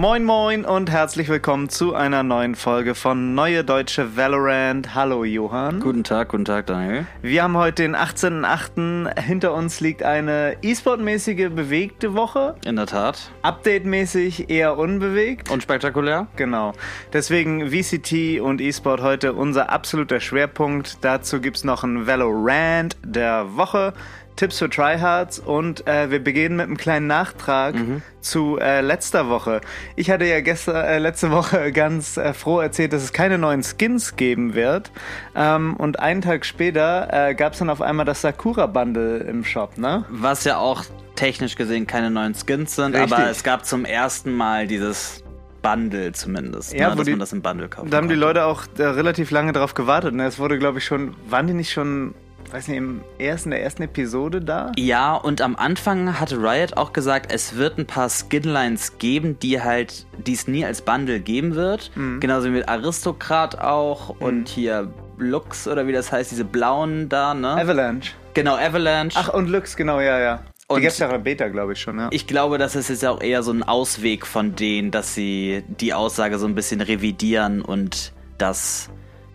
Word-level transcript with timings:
Moin 0.00 0.24
Moin 0.24 0.64
und 0.64 0.90
herzlich 0.90 1.28
willkommen 1.28 1.68
zu 1.68 1.94
einer 1.94 2.22
neuen 2.22 2.54
Folge 2.54 2.94
von 2.94 3.34
Neue 3.34 3.64
Deutsche 3.64 4.16
Valorant. 4.16 4.94
Hallo 4.94 5.24
Johann. 5.24 5.80
Guten 5.80 6.04
Tag, 6.04 6.30
guten 6.30 6.46
Tag 6.46 6.64
Daniel. 6.68 7.04
Wir 7.20 7.42
haben 7.42 7.54
heute 7.58 7.82
den 7.82 7.94
18.08. 7.94 9.20
Hinter 9.20 9.52
uns 9.52 9.80
liegt 9.80 10.02
eine 10.02 10.56
E-Sport-mäßige 10.62 11.50
bewegte 11.50 12.14
Woche. 12.14 12.54
In 12.64 12.76
der 12.76 12.86
Tat. 12.86 13.30
Update-mäßig 13.42 14.48
eher 14.48 14.78
unbewegt. 14.78 15.50
Unspektakulär. 15.50 16.28
Genau. 16.36 16.72
Deswegen 17.12 17.68
VCT 17.68 18.40
und 18.40 18.62
E-Sport 18.62 19.02
heute 19.02 19.34
unser 19.34 19.68
absoluter 19.68 20.20
Schwerpunkt. 20.20 21.04
Dazu 21.04 21.42
gibt 21.42 21.58
es 21.58 21.64
noch 21.64 21.84
ein 21.84 22.06
Valorant 22.06 22.96
der 23.04 23.54
Woche. 23.54 23.92
Tipps 24.40 24.58
für 24.58 24.70
Tryhards 24.70 25.38
und 25.38 25.86
äh, 25.86 26.10
wir 26.10 26.24
beginnen 26.24 26.56
mit 26.56 26.64
einem 26.64 26.78
kleinen 26.78 27.06
Nachtrag 27.06 27.74
mhm. 27.74 28.00
zu 28.22 28.58
äh, 28.58 28.80
letzter 28.80 29.28
Woche. 29.28 29.60
Ich 29.96 30.10
hatte 30.10 30.24
ja 30.24 30.40
gestern, 30.40 30.76
äh, 30.76 30.98
letzte 30.98 31.30
Woche 31.30 31.72
ganz 31.74 32.16
äh, 32.16 32.32
froh 32.32 32.58
erzählt, 32.58 32.94
dass 32.94 33.02
es 33.02 33.12
keine 33.12 33.36
neuen 33.36 33.62
Skins 33.62 34.16
geben 34.16 34.54
wird. 34.54 34.92
Ähm, 35.34 35.76
und 35.76 35.98
einen 35.98 36.22
Tag 36.22 36.46
später 36.46 37.28
äh, 37.28 37.34
gab 37.34 37.52
es 37.52 37.58
dann 37.58 37.68
auf 37.68 37.82
einmal 37.82 38.06
das 38.06 38.22
Sakura-Bundle 38.22 39.18
im 39.18 39.44
Shop, 39.44 39.76
ne? 39.76 40.06
Was 40.08 40.44
ja 40.44 40.56
auch 40.56 40.84
technisch 41.16 41.54
gesehen 41.54 41.86
keine 41.86 42.10
neuen 42.10 42.34
Skins 42.34 42.76
sind, 42.76 42.94
Richtig. 42.96 43.12
aber 43.12 43.28
es 43.28 43.42
gab 43.42 43.66
zum 43.66 43.84
ersten 43.84 44.34
Mal 44.34 44.66
dieses 44.66 45.22
Bundle 45.60 46.12
zumindest, 46.12 46.72
ja, 46.72 46.88
ne, 46.88 46.96
dass 46.96 47.04
die, 47.04 47.10
man 47.10 47.20
das 47.20 47.34
im 47.34 47.42
Bundle 47.42 47.68
kauft. 47.68 47.92
Da 47.92 47.98
haben 47.98 48.08
die 48.08 48.14
Leute 48.14 48.46
auch 48.46 48.64
äh, 48.78 48.84
relativ 48.84 49.30
lange 49.32 49.52
drauf 49.52 49.74
gewartet. 49.74 50.14
Ne? 50.14 50.24
Es 50.24 50.38
wurde, 50.38 50.58
glaube 50.58 50.78
ich, 50.78 50.86
schon, 50.86 51.14
waren 51.28 51.46
die 51.46 51.52
nicht 51.52 51.72
schon 51.72 52.14
weiß 52.52 52.68
nicht, 52.68 52.78
im 52.78 53.02
ersten, 53.18 53.48
in 53.48 53.50
der 53.52 53.62
ersten 53.62 53.82
Episode 53.82 54.40
da? 54.40 54.72
Ja, 54.76 55.14
und 55.14 55.40
am 55.40 55.56
Anfang 55.56 56.18
hatte 56.18 56.36
Riot 56.36 56.76
auch 56.76 56.92
gesagt, 56.92 57.32
es 57.32 57.56
wird 57.56 57.78
ein 57.78 57.86
paar 57.86 58.08
Skinlines 58.08 58.98
geben, 58.98 59.38
die 59.38 59.60
halt, 59.60 60.06
die 60.26 60.32
es 60.32 60.46
nie 60.48 60.64
als 60.64 60.82
Bundle 60.82 61.20
geben 61.20 61.54
wird. 61.54 61.90
Mhm. 61.94 62.20
Genauso 62.20 62.48
wie 62.48 62.52
mit 62.52 62.68
Aristokrat 62.68 63.60
auch 63.60 64.14
mhm. 64.16 64.22
und 64.22 64.48
hier 64.48 64.92
Lux 65.18 65.68
oder 65.68 65.86
wie 65.86 65.92
das 65.92 66.10
heißt, 66.10 66.30
diese 66.30 66.44
blauen 66.44 67.08
da, 67.08 67.34
ne? 67.34 67.50
Avalanche. 67.50 68.12
Genau, 68.34 68.56
Avalanche. 68.56 69.18
Ach, 69.20 69.32
und 69.32 69.48
Lux, 69.48 69.76
genau, 69.76 70.00
ja, 70.00 70.18
ja. 70.18 70.42
Und 70.68 70.76
die 70.76 70.82
gibt 70.82 70.92
es 70.92 70.98
ja 71.00 71.10
in 71.10 71.22
Beta, 71.24 71.48
glaube 71.48 71.72
ich 71.72 71.80
schon, 71.80 71.98
ja. 71.98 72.08
Ich 72.12 72.26
glaube, 72.28 72.56
das 72.56 72.76
ist 72.76 72.90
jetzt 72.90 73.04
auch 73.04 73.20
eher 73.20 73.42
so 73.42 73.52
ein 73.52 73.64
Ausweg 73.64 74.24
von 74.24 74.54
denen, 74.54 74.92
dass 74.92 75.14
sie 75.14 75.64
die 75.66 75.94
Aussage 75.94 76.38
so 76.38 76.46
ein 76.46 76.54
bisschen 76.54 76.80
revidieren 76.80 77.60
und 77.60 78.12
das 78.38 78.88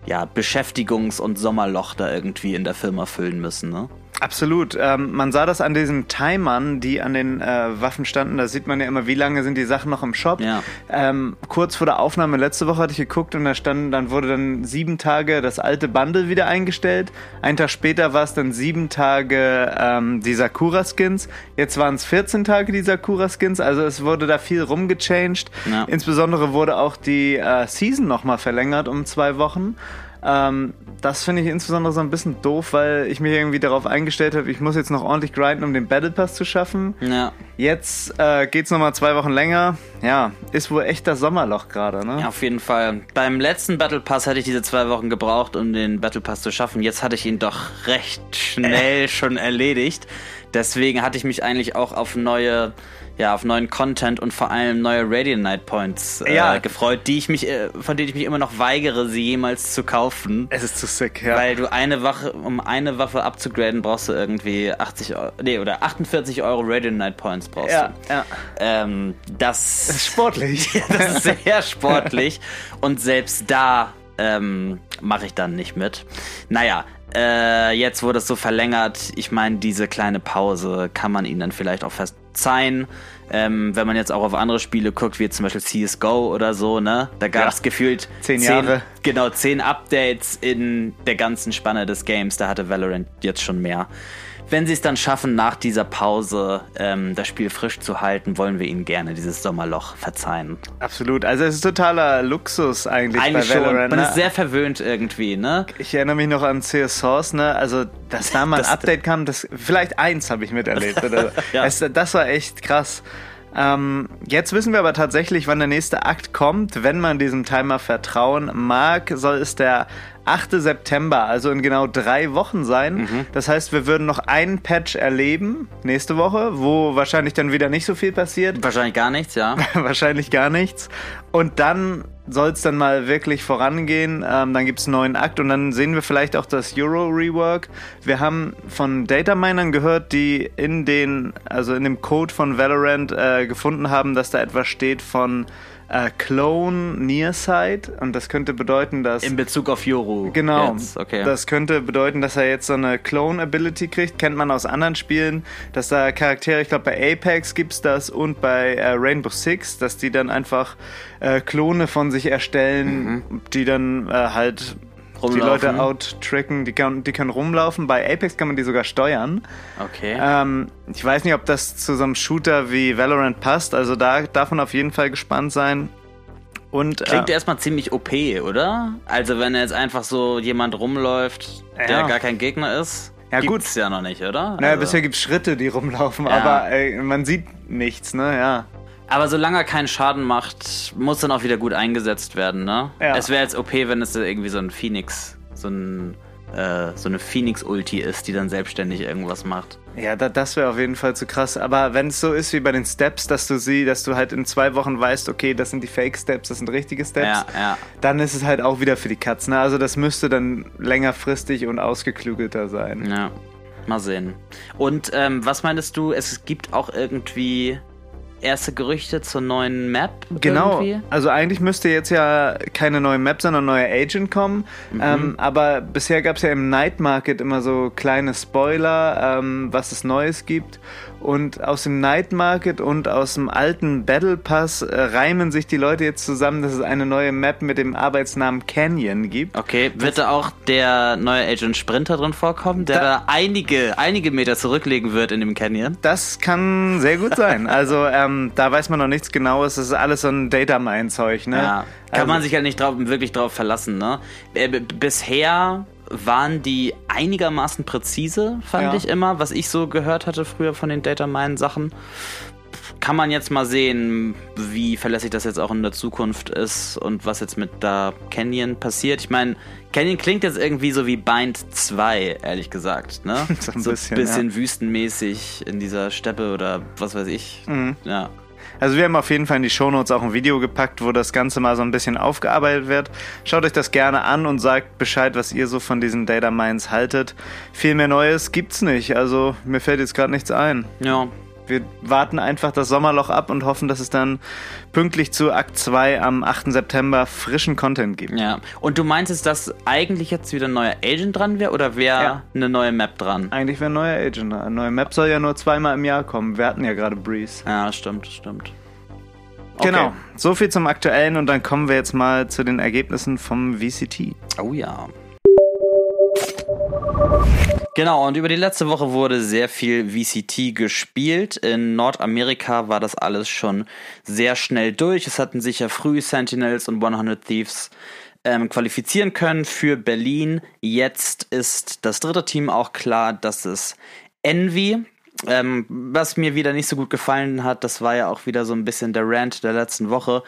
ja, 0.06 0.24
Beschäftigungs- 0.24 1.20
und 1.20 1.38
Sommerloch 1.38 1.94
da 1.94 2.12
irgendwie 2.12 2.54
in 2.54 2.64
der 2.64 2.74
Firma 2.74 3.06
füllen 3.06 3.40
müssen, 3.40 3.70
ne? 3.70 3.88
Absolut. 4.20 4.76
Ähm, 4.80 5.12
man 5.12 5.32
sah 5.32 5.46
das 5.46 5.60
an 5.60 5.74
diesen 5.74 6.08
Timern, 6.08 6.80
die 6.80 7.02
an 7.02 7.14
den 7.14 7.40
äh, 7.40 7.80
Waffen 7.80 8.04
standen. 8.04 8.38
Da 8.38 8.48
sieht 8.48 8.66
man 8.66 8.80
ja 8.80 8.86
immer, 8.86 9.06
wie 9.06 9.14
lange 9.14 9.42
sind 9.42 9.56
die 9.56 9.64
Sachen 9.64 9.90
noch 9.90 10.02
im 10.02 10.14
Shop. 10.14 10.40
Ja. 10.40 10.62
Ähm, 10.88 11.36
kurz 11.48 11.76
vor 11.76 11.86
der 11.86 12.00
Aufnahme 12.00 12.36
letzte 12.36 12.66
Woche 12.66 12.82
hatte 12.82 12.92
ich 12.92 12.98
geguckt 12.98 13.34
und 13.34 13.44
da 13.44 13.54
stand, 13.54 13.92
dann 13.92 14.10
wurde 14.10 14.28
dann 14.28 14.64
sieben 14.64 14.98
Tage 14.98 15.42
das 15.42 15.58
alte 15.58 15.88
Bundle 15.88 16.28
wieder 16.28 16.46
eingestellt. 16.46 17.12
Einen 17.42 17.56
Tag 17.56 17.70
später 17.70 18.12
war 18.12 18.24
es 18.24 18.34
dann 18.34 18.52
sieben 18.52 18.88
Tage 18.88 19.74
ähm, 19.78 20.20
die 20.22 20.34
Sakura-Skins. 20.34 21.28
Jetzt 21.56 21.76
waren 21.76 21.96
es 21.96 22.04
14 22.04 22.44
Tage 22.44 22.72
die 22.72 22.82
Sakura-Skins. 22.82 23.60
Also 23.60 23.82
es 23.82 24.02
wurde 24.02 24.26
da 24.26 24.38
viel 24.38 24.62
rumgechanged. 24.62 25.50
Ja. 25.70 25.84
Insbesondere 25.84 26.52
wurde 26.52 26.76
auch 26.76 26.96
die 26.96 27.36
äh, 27.36 27.66
Season 27.66 28.06
nochmal 28.06 28.38
verlängert 28.38 28.88
um 28.88 29.04
zwei 29.04 29.36
Wochen. 29.36 29.76
Ähm, 30.26 30.74
das 31.00 31.22
finde 31.22 31.42
ich 31.42 31.48
insbesondere 31.48 31.92
so 31.92 32.00
ein 32.00 32.10
bisschen 32.10 32.40
doof, 32.42 32.72
weil 32.72 33.06
ich 33.08 33.20
mich 33.20 33.32
irgendwie 33.32 33.60
darauf 33.60 33.86
eingestellt 33.86 34.34
habe, 34.34 34.50
ich 34.50 34.60
muss 34.60 34.74
jetzt 34.74 34.90
noch 34.90 35.04
ordentlich 35.04 35.32
grinden, 35.32 35.62
um 35.62 35.72
den 35.72 35.86
Battle 35.86 36.10
Pass 36.10 36.34
zu 36.34 36.44
schaffen. 36.44 36.94
Ja. 37.00 37.32
Jetzt 37.56 38.18
äh, 38.18 38.48
es 38.50 38.70
nochmal 38.70 38.92
zwei 38.94 39.14
Wochen 39.14 39.30
länger. 39.30 39.78
Ja, 40.02 40.32
ist 40.50 40.70
wohl 40.70 40.82
echt 40.82 41.06
das 41.06 41.20
Sommerloch 41.20 41.68
gerade, 41.68 42.04
ne? 42.04 42.20
Ja, 42.22 42.28
auf 42.28 42.42
jeden 42.42 42.58
Fall. 42.58 43.02
Beim 43.14 43.38
letzten 43.40 43.78
Battle 43.78 44.00
Pass 44.00 44.26
hätte 44.26 44.40
ich 44.40 44.44
diese 44.44 44.62
zwei 44.62 44.88
Wochen 44.88 45.08
gebraucht, 45.08 45.54
um 45.54 45.72
den 45.72 46.00
Battle 46.00 46.20
Pass 46.20 46.42
zu 46.42 46.50
schaffen. 46.50 46.82
Jetzt 46.82 47.04
hatte 47.04 47.14
ich 47.14 47.24
ihn 47.24 47.38
doch 47.38 47.56
recht 47.86 48.34
schnell 48.34 49.04
äh. 49.04 49.08
schon 49.08 49.36
erledigt. 49.36 50.08
Deswegen 50.54 51.02
hatte 51.02 51.18
ich 51.18 51.24
mich 51.24 51.44
eigentlich 51.44 51.76
auch 51.76 51.92
auf 51.92 52.16
neue 52.16 52.72
ja, 53.18 53.34
auf 53.34 53.44
neuen 53.44 53.70
Content 53.70 54.20
und 54.20 54.32
vor 54.32 54.50
allem 54.50 54.82
neue 54.82 55.04
Radiant 55.04 55.42
Night 55.42 55.66
Points 55.66 56.20
äh, 56.20 56.34
ja. 56.34 56.58
gefreut, 56.58 57.00
die 57.06 57.18
ich 57.18 57.28
mich, 57.28 57.48
äh, 57.48 57.70
von 57.80 57.96
denen 57.96 58.08
ich 58.08 58.14
mich 58.14 58.24
immer 58.24 58.38
noch 58.38 58.58
weigere, 58.58 59.08
sie 59.08 59.22
jemals 59.22 59.72
zu 59.72 59.84
kaufen. 59.84 60.46
Es 60.50 60.62
ist 60.62 60.78
zu 60.78 60.86
sick, 60.86 61.22
ja. 61.22 61.36
Weil 61.36 61.56
du 61.56 61.70
eine 61.70 62.02
Waffe, 62.02 62.32
um 62.32 62.60
eine 62.60 62.98
Waffe 62.98 63.22
abzugraden, 63.22 63.82
brauchst 63.82 64.08
du 64.08 64.12
irgendwie 64.12 64.72
80 64.72 65.16
Euro, 65.16 65.32
nee, 65.42 65.58
oder 65.58 65.82
48 65.82 66.42
Euro 66.42 66.62
Radiant 66.64 66.98
Night 66.98 67.16
Points 67.16 67.48
brauchst 67.48 67.72
ja, 67.72 67.88
du. 67.88 68.12
Ja, 68.12 68.24
ähm, 68.58 69.14
das, 69.38 69.86
das 69.86 69.96
ist 69.96 70.06
sportlich. 70.06 70.82
das 70.88 71.24
ist 71.24 71.44
sehr 71.44 71.62
sportlich. 71.62 72.40
und 72.80 73.00
selbst 73.00 73.44
da 73.50 73.94
ähm, 74.18 74.80
mache 75.00 75.26
ich 75.26 75.34
dann 75.34 75.54
nicht 75.54 75.76
mit. 75.76 76.06
Naja, 76.48 76.84
äh, 77.14 77.72
jetzt 77.72 78.02
wurde 78.02 78.18
es 78.18 78.26
so 78.26 78.36
verlängert. 78.36 79.12
Ich 79.16 79.32
meine, 79.32 79.56
diese 79.56 79.88
kleine 79.88 80.20
Pause 80.20 80.90
kann 80.92 81.12
man 81.12 81.24
ihnen 81.24 81.40
dann 81.40 81.52
vielleicht 81.52 81.84
auch 81.84 81.92
verzeihen. 81.92 82.86
Ähm, 83.30 83.74
wenn 83.74 83.86
man 83.86 83.96
jetzt 83.96 84.12
auch 84.12 84.22
auf 84.22 84.34
andere 84.34 84.60
Spiele 84.60 84.92
guckt, 84.92 85.18
wie 85.18 85.28
zum 85.28 85.44
Beispiel 85.44 85.60
CSGO 85.60 86.32
oder 86.32 86.54
so, 86.54 86.78
ne? 86.78 87.08
Da 87.18 87.26
gab 87.26 87.48
es 87.48 87.56
ja. 87.58 87.62
gefühlt 87.62 88.08
zehn 88.20 88.40
Jahre. 88.40 88.66
Zehn, 88.66 88.82
genau, 89.06 89.30
zehn 89.30 89.60
Updates 89.60 90.36
in 90.40 90.94
der 91.06 91.14
ganzen 91.14 91.52
Spanne 91.52 91.86
des 91.86 92.04
Games. 92.04 92.36
Da 92.36 92.48
hatte 92.48 92.68
Valorant 92.68 93.08
jetzt 93.22 93.40
schon 93.40 93.62
mehr. 93.62 93.88
Wenn 94.48 94.66
sie 94.66 94.74
es 94.74 94.80
dann 94.80 94.96
schaffen, 94.96 95.34
nach 95.34 95.56
dieser 95.56 95.82
Pause 95.82 96.60
ähm, 96.76 97.16
das 97.16 97.26
Spiel 97.26 97.50
frisch 97.50 97.80
zu 97.80 98.00
halten, 98.00 98.38
wollen 98.38 98.60
wir 98.60 98.66
ihnen 98.68 98.84
gerne 98.84 99.14
dieses 99.14 99.42
Sommerloch 99.42 99.96
verzeihen. 99.96 100.56
Absolut. 100.78 101.24
Also 101.24 101.44
es 101.44 101.56
ist 101.56 101.62
totaler 101.62 102.22
Luxus 102.22 102.86
eigentlich, 102.86 103.20
eigentlich 103.20 103.48
bei 103.48 103.56
Valorant. 103.56 103.90
Man 103.90 103.98
ne? 103.98 104.06
ist 104.06 104.14
sehr 104.14 104.30
verwöhnt 104.30 104.80
irgendwie, 104.80 105.36
ne? 105.36 105.66
Ich 105.78 105.94
erinnere 105.94 106.14
mich 106.14 106.28
noch 106.28 106.42
an 106.42 106.60
CS 106.60 106.98
Source, 106.98 107.32
ne? 107.32 107.56
Also, 107.56 107.86
dass 108.08 108.30
da 108.30 108.46
mal 108.46 108.60
ein 108.60 108.66
Update 108.66 109.02
kam, 109.02 109.24
das 109.24 109.48
vielleicht 109.56 109.98
eins 109.98 110.30
habe 110.30 110.44
ich 110.44 110.52
miterlebt. 110.52 111.02
Oder? 111.02 111.32
ja. 111.52 111.64
es, 111.64 111.84
das 111.92 112.14
war 112.14 112.28
echt 112.28 112.62
krass. 112.62 113.02
Ähm, 113.56 114.08
jetzt 114.26 114.52
wissen 114.52 114.72
wir 114.72 114.80
aber 114.80 114.92
tatsächlich, 114.92 115.46
wann 115.46 115.58
der 115.58 115.68
nächste 115.68 116.04
Akt 116.04 116.34
kommt. 116.34 116.82
Wenn 116.82 117.00
man 117.00 117.18
diesem 117.18 117.44
Timer 117.44 117.78
vertrauen 117.78 118.50
mag, 118.52 119.10
soll 119.14 119.36
es 119.36 119.54
der 119.54 119.86
8. 120.26 120.50
September, 120.60 121.24
also 121.24 121.50
in 121.50 121.62
genau 121.62 121.86
drei 121.86 122.34
Wochen 122.34 122.64
sein. 122.64 122.96
Mhm. 122.96 123.26
Das 123.32 123.48
heißt, 123.48 123.72
wir 123.72 123.86
würden 123.86 124.06
noch 124.06 124.18
einen 124.18 124.58
Patch 124.58 124.96
erleben 124.96 125.68
nächste 125.84 126.16
Woche, 126.16 126.58
wo 126.58 126.96
wahrscheinlich 126.96 127.32
dann 127.32 127.52
wieder 127.52 127.68
nicht 127.68 127.86
so 127.86 127.94
viel 127.94 128.12
passiert. 128.12 128.62
Wahrscheinlich 128.62 128.94
gar 128.94 129.10
nichts, 129.10 129.36
ja. 129.36 129.56
wahrscheinlich 129.74 130.30
gar 130.30 130.50
nichts. 130.50 130.88
Und 131.32 131.58
dann 131.58 132.04
soll 132.28 132.50
es 132.50 132.62
dann 132.62 132.76
mal 132.76 133.06
wirklich 133.06 133.42
vorangehen. 133.42 134.24
Ähm, 134.28 134.52
dann 134.52 134.66
gibt 134.66 134.80
es 134.80 134.86
einen 134.86 134.92
neuen 134.92 135.16
Akt 135.16 135.40
und 135.40 135.48
dann 135.48 135.72
sehen 135.72 135.94
wir 135.94 136.02
vielleicht 136.02 136.36
auch 136.36 136.46
das 136.46 136.76
Euro-Rework. 136.76 137.68
Wir 138.02 138.20
haben 138.20 138.54
von 138.68 139.06
Dataminern 139.06 139.72
gehört, 139.72 140.12
die 140.12 140.50
in 140.56 140.84
den, 140.84 141.32
also 141.44 141.74
in 141.74 141.84
dem 141.84 142.00
Code 142.00 142.32
von 142.32 142.58
Valorant 142.58 143.12
äh, 143.12 143.46
gefunden 143.46 143.90
haben, 143.90 144.14
dass 144.14 144.30
da 144.30 144.40
etwas 144.40 144.66
steht 144.68 145.02
von 145.02 145.46
äh, 145.88 146.10
Clone 146.18 146.94
Nearsight 146.98 147.90
und 148.00 148.12
das 148.12 148.28
könnte 148.28 148.54
bedeuten, 148.54 149.02
dass. 149.02 149.22
In 149.22 149.36
Bezug 149.36 149.68
auf 149.68 149.86
Yoru. 149.86 150.30
Genau. 150.32 150.76
Okay. 150.96 151.24
Das 151.24 151.46
könnte 151.46 151.80
bedeuten, 151.80 152.20
dass 152.20 152.36
er 152.36 152.48
jetzt 152.48 152.66
so 152.66 152.74
eine 152.74 152.98
Clone-Ability 152.98 153.88
kriegt. 153.88 154.18
Kennt 154.18 154.36
man 154.36 154.50
aus 154.50 154.66
anderen 154.66 154.96
Spielen, 154.96 155.44
dass 155.72 155.88
da 155.88 156.12
Charaktere, 156.12 156.60
ich 156.60 156.68
glaube 156.68 156.84
bei 156.84 157.12
Apex 157.12 157.54
gibt 157.54 157.72
es 157.72 157.80
das 157.80 158.10
und 158.10 158.40
bei 158.40 158.74
äh, 158.74 158.94
Rainbow 158.96 159.30
Six, 159.30 159.78
dass 159.78 159.96
die 159.96 160.10
dann 160.10 160.30
einfach 160.30 160.76
äh, 161.20 161.40
Klone 161.40 161.86
von 161.86 162.10
sich 162.10 162.26
erstellen, 162.26 163.04
mhm. 163.04 163.40
die 163.52 163.64
dann 163.64 164.08
äh, 164.08 164.12
halt 164.12 164.76
rumlaufen. 165.22 165.40
die 165.40 165.66
Leute 165.66 165.80
outtracken, 165.80 166.64
die 166.64 166.72
können, 166.72 167.04
die 167.04 167.12
können 167.12 167.30
rumlaufen. 167.30 167.86
Bei 167.86 168.10
Apex 168.10 168.36
kann 168.36 168.48
man 168.48 168.56
die 168.56 168.62
sogar 168.62 168.84
steuern. 168.84 169.42
Okay. 169.78 170.16
Ähm, 170.20 170.68
ich 170.92 171.04
weiß 171.04 171.24
nicht, 171.24 171.34
ob 171.34 171.44
das 171.44 171.76
zu 171.76 171.96
so 171.96 172.04
einem 172.04 172.14
Shooter 172.14 172.70
wie 172.70 172.96
Valorant 172.96 173.40
passt. 173.40 173.74
Also 173.74 173.96
da 173.96 174.22
darf 174.22 174.50
man 174.50 174.60
auf 174.60 174.74
jeden 174.74 174.92
Fall 174.92 175.10
gespannt 175.10 175.52
sein. 175.52 175.88
Und, 176.70 177.04
Klingt 177.04 177.28
äh, 177.30 177.32
erstmal 177.32 177.58
ziemlich 177.58 177.92
OP, 177.92 178.12
oder? 178.42 178.94
Also 179.06 179.38
wenn 179.38 179.54
jetzt 179.54 179.72
einfach 179.72 180.04
so 180.04 180.38
jemand 180.38 180.78
rumläuft, 180.78 181.64
ja. 181.78 181.86
der 181.86 182.02
gar 182.04 182.18
kein 182.18 182.38
Gegner 182.38 182.80
ist. 182.80 183.12
Ja, 183.32 183.40
gibt's 183.40 183.74
gut. 183.74 183.80
ja 183.80 183.90
noch 183.90 184.02
nicht, 184.02 184.22
oder? 184.22 184.56
Naja, 184.56 184.70
also. 184.72 184.80
bisher 184.80 185.02
gibt 185.02 185.14
es 185.14 185.20
Schritte, 185.20 185.56
die 185.56 185.68
rumlaufen, 185.68 186.26
ja. 186.26 186.32
aber 186.32 186.70
äh, 186.70 187.00
man 187.02 187.24
sieht 187.24 187.46
nichts, 187.68 188.14
ne? 188.14 188.36
Ja. 188.36 188.64
Aber 189.08 189.28
solange 189.28 189.58
er 189.58 189.64
keinen 189.64 189.88
Schaden 189.88 190.22
macht, 190.22 190.94
muss 190.96 191.20
dann 191.20 191.30
auch 191.30 191.42
wieder 191.42 191.56
gut 191.56 191.72
eingesetzt 191.72 192.36
werden, 192.36 192.64
ne? 192.64 192.90
Ja. 193.00 193.16
Es 193.16 193.28
wäre 193.28 193.42
jetzt 193.42 193.56
OP, 193.56 193.72
wenn 193.72 194.02
es 194.02 194.16
irgendwie 194.16 194.48
so 194.48 194.58
ein 194.58 194.70
Phoenix, 194.70 195.36
so 195.54 195.68
ein 195.68 196.16
äh, 196.54 196.92
so 196.96 197.08
eine 197.08 197.18
Phoenix-Ulti 197.18 198.00
ist, 198.00 198.28
die 198.28 198.32
dann 198.32 198.48
selbstständig 198.48 199.00
irgendwas 199.00 199.44
macht. 199.44 199.78
Ja, 199.96 200.14
da, 200.14 200.28
das 200.28 200.56
wäre 200.56 200.70
auf 200.70 200.78
jeden 200.78 200.94
Fall 200.94 201.16
zu 201.16 201.26
krass. 201.26 201.56
Aber 201.56 201.92
wenn 201.92 202.08
es 202.08 202.20
so 202.20 202.32
ist 202.32 202.52
wie 202.52 202.60
bei 202.60 202.70
den 202.72 202.84
Steps, 202.84 203.26
dass 203.26 203.46
du 203.48 203.58
sie, 203.58 203.84
dass 203.84 204.04
du 204.04 204.14
halt 204.14 204.32
in 204.32 204.44
zwei 204.44 204.74
Wochen 204.74 204.98
weißt, 205.00 205.28
okay, 205.28 205.54
das 205.54 205.70
sind 205.70 205.82
die 205.82 205.88
Fake-Steps, 205.88 206.48
das 206.48 206.58
sind 206.58 206.70
richtige 206.70 207.04
Steps, 207.04 207.26
Ja, 207.26 207.46
ja. 207.58 207.78
dann 208.00 208.20
ist 208.20 208.34
es 208.34 208.44
halt 208.44 208.60
auch 208.60 208.80
wieder 208.80 208.96
für 208.96 209.08
die 209.08 209.16
Katzen. 209.16 209.52
Also 209.54 209.76
das 209.76 209.96
müsste 209.96 210.28
dann 210.28 210.66
längerfristig 210.78 211.66
und 211.66 211.78
ausgeklügelter 211.78 212.68
sein. 212.68 213.10
Ja, 213.10 213.30
mal 213.86 213.98
sehen. 213.98 214.34
Und 214.78 215.10
ähm, 215.14 215.44
was 215.44 215.62
meinst 215.62 215.96
du, 215.96 216.12
es 216.12 216.44
gibt 216.44 216.72
auch 216.72 216.90
irgendwie 216.90 217.80
erste 218.46 218.72
Gerüchte 218.72 219.20
zur 219.20 219.40
neuen 219.40 219.90
Map? 219.92 220.10
Genau. 220.40 220.80
Irgendwie? 220.80 221.00
Also 221.10 221.28
eigentlich 221.28 221.60
müsste 221.60 221.88
jetzt 221.88 222.10
ja 222.10 222.56
keine 222.72 223.00
neue 223.00 223.18
Map, 223.18 223.42
sondern 223.42 223.64
ein 223.64 223.66
neuer 223.66 223.88
Agent 223.88 224.30
kommen. 224.30 224.64
Mhm. 224.92 225.00
Ähm, 225.02 225.34
aber 225.38 225.80
bisher 225.80 226.22
gab 226.22 226.36
es 226.36 226.42
ja 226.42 226.50
im 226.50 226.70
Night 226.70 227.00
Market 227.00 227.40
immer 227.40 227.60
so 227.60 227.92
kleine 227.94 228.34
Spoiler, 228.34 229.38
ähm, 229.38 229.68
was 229.72 229.92
es 229.92 230.04
Neues 230.04 230.46
gibt. 230.46 230.80
Und 231.26 231.64
aus 231.64 231.82
dem 231.82 232.00
Night 232.00 232.30
Market 232.32 232.80
und 232.80 233.08
aus 233.08 233.34
dem 233.34 233.50
alten 233.50 234.04
Battle 234.06 234.36
Pass 234.36 234.82
äh, 234.82 234.94
reimen 235.00 235.50
sich 235.50 235.66
die 235.66 235.76
Leute 235.76 236.04
jetzt 236.04 236.24
zusammen, 236.24 236.62
dass 236.62 236.72
es 236.72 236.80
eine 236.80 237.04
neue 237.04 237.32
Map 237.32 237.62
mit 237.62 237.78
dem 237.78 237.96
Arbeitsnamen 237.96 238.64
Canyon 238.68 239.28
gibt. 239.28 239.56
Okay, 239.58 239.90
wird 239.96 240.18
da 240.18 240.28
auch 240.30 240.52
der 240.68 241.16
neue 241.16 241.44
Agent 241.48 241.76
Sprinter 241.76 242.16
drin 242.16 242.32
vorkommen, 242.32 242.84
der 242.84 242.96
da, 242.96 243.02
Da- 243.02 243.22
einige, 243.26 243.98
einige 243.98 244.30
Meter 244.30 244.54
zurücklegen 244.56 245.14
wird 245.14 245.32
in 245.32 245.40
dem 245.40 245.54
Canyon? 245.54 245.96
Das 246.00 246.38
kann 246.38 247.00
sehr 247.00 247.16
gut 247.16 247.34
sein. 247.34 247.66
Also 247.76 248.06
ähm, 248.06 248.52
da 248.54 248.70
weiß 248.70 248.88
man 248.90 249.00
noch 249.00 249.08
nichts 249.08 249.32
Genaues. 249.32 249.74
Das 249.74 249.86
ist 249.86 249.92
alles 249.92 250.20
so 250.20 250.28
ein 250.28 250.48
Data 250.50 250.78
Mine 250.78 251.08
Zeug, 251.08 251.46
ne? 251.48 251.56
Ja, 251.56 251.84
kann 252.12 252.20
Also- 252.20 252.26
man 252.32 252.42
sich 252.42 252.54
halt 252.54 252.62
nicht 252.62 252.78
drauf, 252.78 252.94
wirklich 252.98 253.32
drauf 253.32 253.52
verlassen, 253.52 253.98
ne? 253.98 254.20
Äh, 254.54 254.68
bisher 254.80 255.84
waren 256.10 256.62
die 256.62 256.94
einigermaßen 257.08 257.84
präzise, 257.84 258.58
fand 258.64 258.84
Ja. 258.84 258.94
ich 258.94 259.08
immer, 259.08 259.38
was 259.38 259.50
ich 259.50 259.68
so 259.68 259.86
gehört 259.86 260.26
hatte 260.26 260.44
früher 260.44 260.74
von 260.74 260.88
den 260.88 261.02
Data 261.02 261.26
Mine 261.26 261.56
Sachen. 261.58 261.92
Kann 263.00 263.16
man 263.16 263.30
jetzt 263.30 263.50
mal 263.50 263.66
sehen, 263.66 264.34
wie 264.56 264.96
verlässlich 264.96 265.30
das 265.30 265.44
jetzt 265.44 265.58
auch 265.58 265.70
in 265.70 265.82
der 265.82 265.92
Zukunft 265.92 266.50
ist 266.50 266.96
und 266.96 267.26
was 267.26 267.40
jetzt 267.40 267.56
mit 267.58 267.70
da 267.80 268.12
Canyon 268.30 268.76
passiert. 268.76 269.20
Ich 269.20 269.30
meine, 269.30 269.56
Canyon 269.92 270.16
klingt 270.18 270.44
jetzt 270.44 270.56
irgendwie 270.58 270.92
so 270.92 271.06
wie 271.06 271.16
Bind 271.16 271.58
2, 271.74 272.38
ehrlich 272.42 272.70
gesagt, 272.70 273.24
ne? 273.24 273.46
So 273.60 273.72
ein 273.72 273.82
so 273.82 273.90
bisschen, 273.90 274.16
ein 274.16 274.22
bisschen 274.22 274.54
wüstenmäßig 274.54 275.64
in 275.66 275.78
dieser 275.80 276.10
Steppe 276.10 276.52
oder 276.52 276.82
was 276.98 277.14
weiß 277.14 277.26
ich. 277.28 277.62
Mhm. 277.66 277.96
Ja. 278.04 278.30
Also 278.80 278.96
wir 278.96 279.04
haben 279.04 279.16
auf 279.16 279.30
jeden 279.30 279.46
Fall 279.46 279.58
in 279.58 279.62
die 279.62 279.70
Shownotes 279.70 280.10
auch 280.10 280.22
ein 280.22 280.32
Video 280.32 280.60
gepackt, 280.60 281.02
wo 281.02 281.12
das 281.12 281.32
Ganze 281.32 281.60
mal 281.60 281.76
so 281.76 281.82
ein 281.82 281.90
bisschen 281.90 282.16
aufgearbeitet 282.16 282.88
wird. 282.88 283.10
Schaut 283.44 283.64
euch 283.64 283.72
das 283.72 283.90
gerne 283.90 284.22
an 284.22 284.46
und 284.46 284.58
sagt 284.58 284.98
Bescheid, 284.98 285.34
was 285.34 285.52
ihr 285.52 285.66
so 285.66 285.80
von 285.80 286.00
diesen 286.00 286.26
Data 286.26 286.50
Mines 286.50 286.90
haltet. 286.90 287.34
Viel 287.72 287.94
mehr 287.94 288.08
Neues 288.08 288.52
gibt's 288.52 288.82
nicht. 288.82 289.16
Also 289.16 289.56
mir 289.64 289.80
fällt 289.80 290.00
jetzt 290.00 290.14
gerade 290.14 290.30
nichts 290.30 290.50
ein. 290.50 290.84
Ja, 291.00 291.28
Wir 291.66 291.82
warten 292.02 292.38
einfach 292.38 292.70
das 292.72 292.88
Sommerloch 292.88 293.28
ab 293.30 293.50
und 293.50 293.64
hoffen, 293.64 293.88
dass 293.88 294.00
es 294.00 294.10
dann 294.10 294.38
pünktlich 294.92 295.32
zu 295.32 295.52
Akt 295.52 295.76
2 295.78 296.22
am 296.22 296.44
8. 296.44 296.72
September 296.72 297.26
frischen 297.26 297.76
Content 297.76 298.16
gibt. 298.16 298.38
Ja, 298.38 298.58
und 298.80 298.98
du 298.98 299.04
meintest, 299.04 299.46
dass 299.46 299.74
eigentlich 299.84 300.30
jetzt 300.30 300.52
wieder 300.52 300.68
ein 300.68 300.72
neuer 300.72 300.94
Agent 301.04 301.36
dran 301.36 301.58
wäre 301.58 301.72
oder 301.72 301.96
wäre 301.96 302.22
Ja. 302.22 302.42
eine 302.54 302.68
neue 302.68 302.92
Map 302.92 303.18
dran? 303.18 303.50
Eigentlich 303.50 303.80
wäre 303.80 303.90
ein 303.90 303.94
neuer 303.94 304.16
Agent. 304.24 304.52
da. 304.52 304.60
Eine 304.62 304.74
neue 304.74 304.90
Map 304.90 305.12
soll 305.12 305.28
ja 305.28 305.40
nur 305.40 305.56
zweimal 305.56 305.94
im 305.94 306.04
Jahr 306.04 306.22
kommen. 306.24 306.56
Wir 306.56 306.66
hatten 306.66 306.84
ja 306.84 306.92
gerade 306.94 307.16
Breeze. 307.16 307.64
Ja, 307.66 307.90
stimmt, 307.92 308.26
stimmt. 308.26 308.72
Okay. 309.78 309.90
Genau. 309.90 310.12
So 310.36 310.54
viel 310.54 310.68
zum 310.70 310.86
Aktuellen 310.86 311.36
und 311.36 311.46
dann 311.46 311.62
kommen 311.62 311.88
wir 311.88 311.96
jetzt 311.96 312.14
mal 312.14 312.48
zu 312.48 312.64
den 312.64 312.78
Ergebnissen 312.78 313.36
vom 313.38 313.78
VCT. 313.78 314.34
Oh 314.62 314.72
ja. 314.72 315.08
Genau, 317.96 318.26
und 318.26 318.36
über 318.36 318.48
die 318.48 318.56
letzte 318.56 318.88
Woche 318.88 319.12
wurde 319.12 319.40
sehr 319.42 319.70
viel 319.70 320.10
VCT 320.10 320.74
gespielt. 320.74 321.56
In 321.56 321.96
Nordamerika 321.96 322.88
war 322.88 323.00
das 323.00 323.14
alles 323.14 323.48
schon 323.48 323.86
sehr 324.22 324.54
schnell 324.54 324.92
durch. 324.92 325.26
Es 325.26 325.38
hatten 325.38 325.62
sich 325.62 325.78
ja 325.78 325.88
früh 325.88 326.20
Sentinels 326.20 326.88
und 326.88 327.02
100 327.02 327.42
Thieves 327.42 327.88
ähm, 328.44 328.68
qualifizieren 328.68 329.32
können 329.32 329.64
für 329.64 329.96
Berlin. 329.96 330.60
Jetzt 330.80 331.44
ist 331.44 332.04
das 332.04 332.20
dritte 332.20 332.44
Team 332.44 332.68
auch 332.68 332.92
klar, 332.92 333.32
dass 333.32 333.64
es 333.64 333.96
Envy. 334.42 335.04
Ähm, 335.46 335.84
was 335.88 336.36
mir 336.36 336.54
wieder 336.54 336.72
nicht 336.72 336.88
so 336.88 336.96
gut 336.96 337.10
gefallen 337.10 337.64
hat, 337.64 337.84
das 337.84 338.00
war 338.00 338.14
ja 338.14 338.28
auch 338.28 338.46
wieder 338.46 338.64
so 338.64 338.72
ein 338.72 338.84
bisschen 338.84 339.12
der 339.12 339.24
Rant 339.26 339.64
der 339.64 339.74
letzten 339.74 340.08
Woche, 340.08 340.42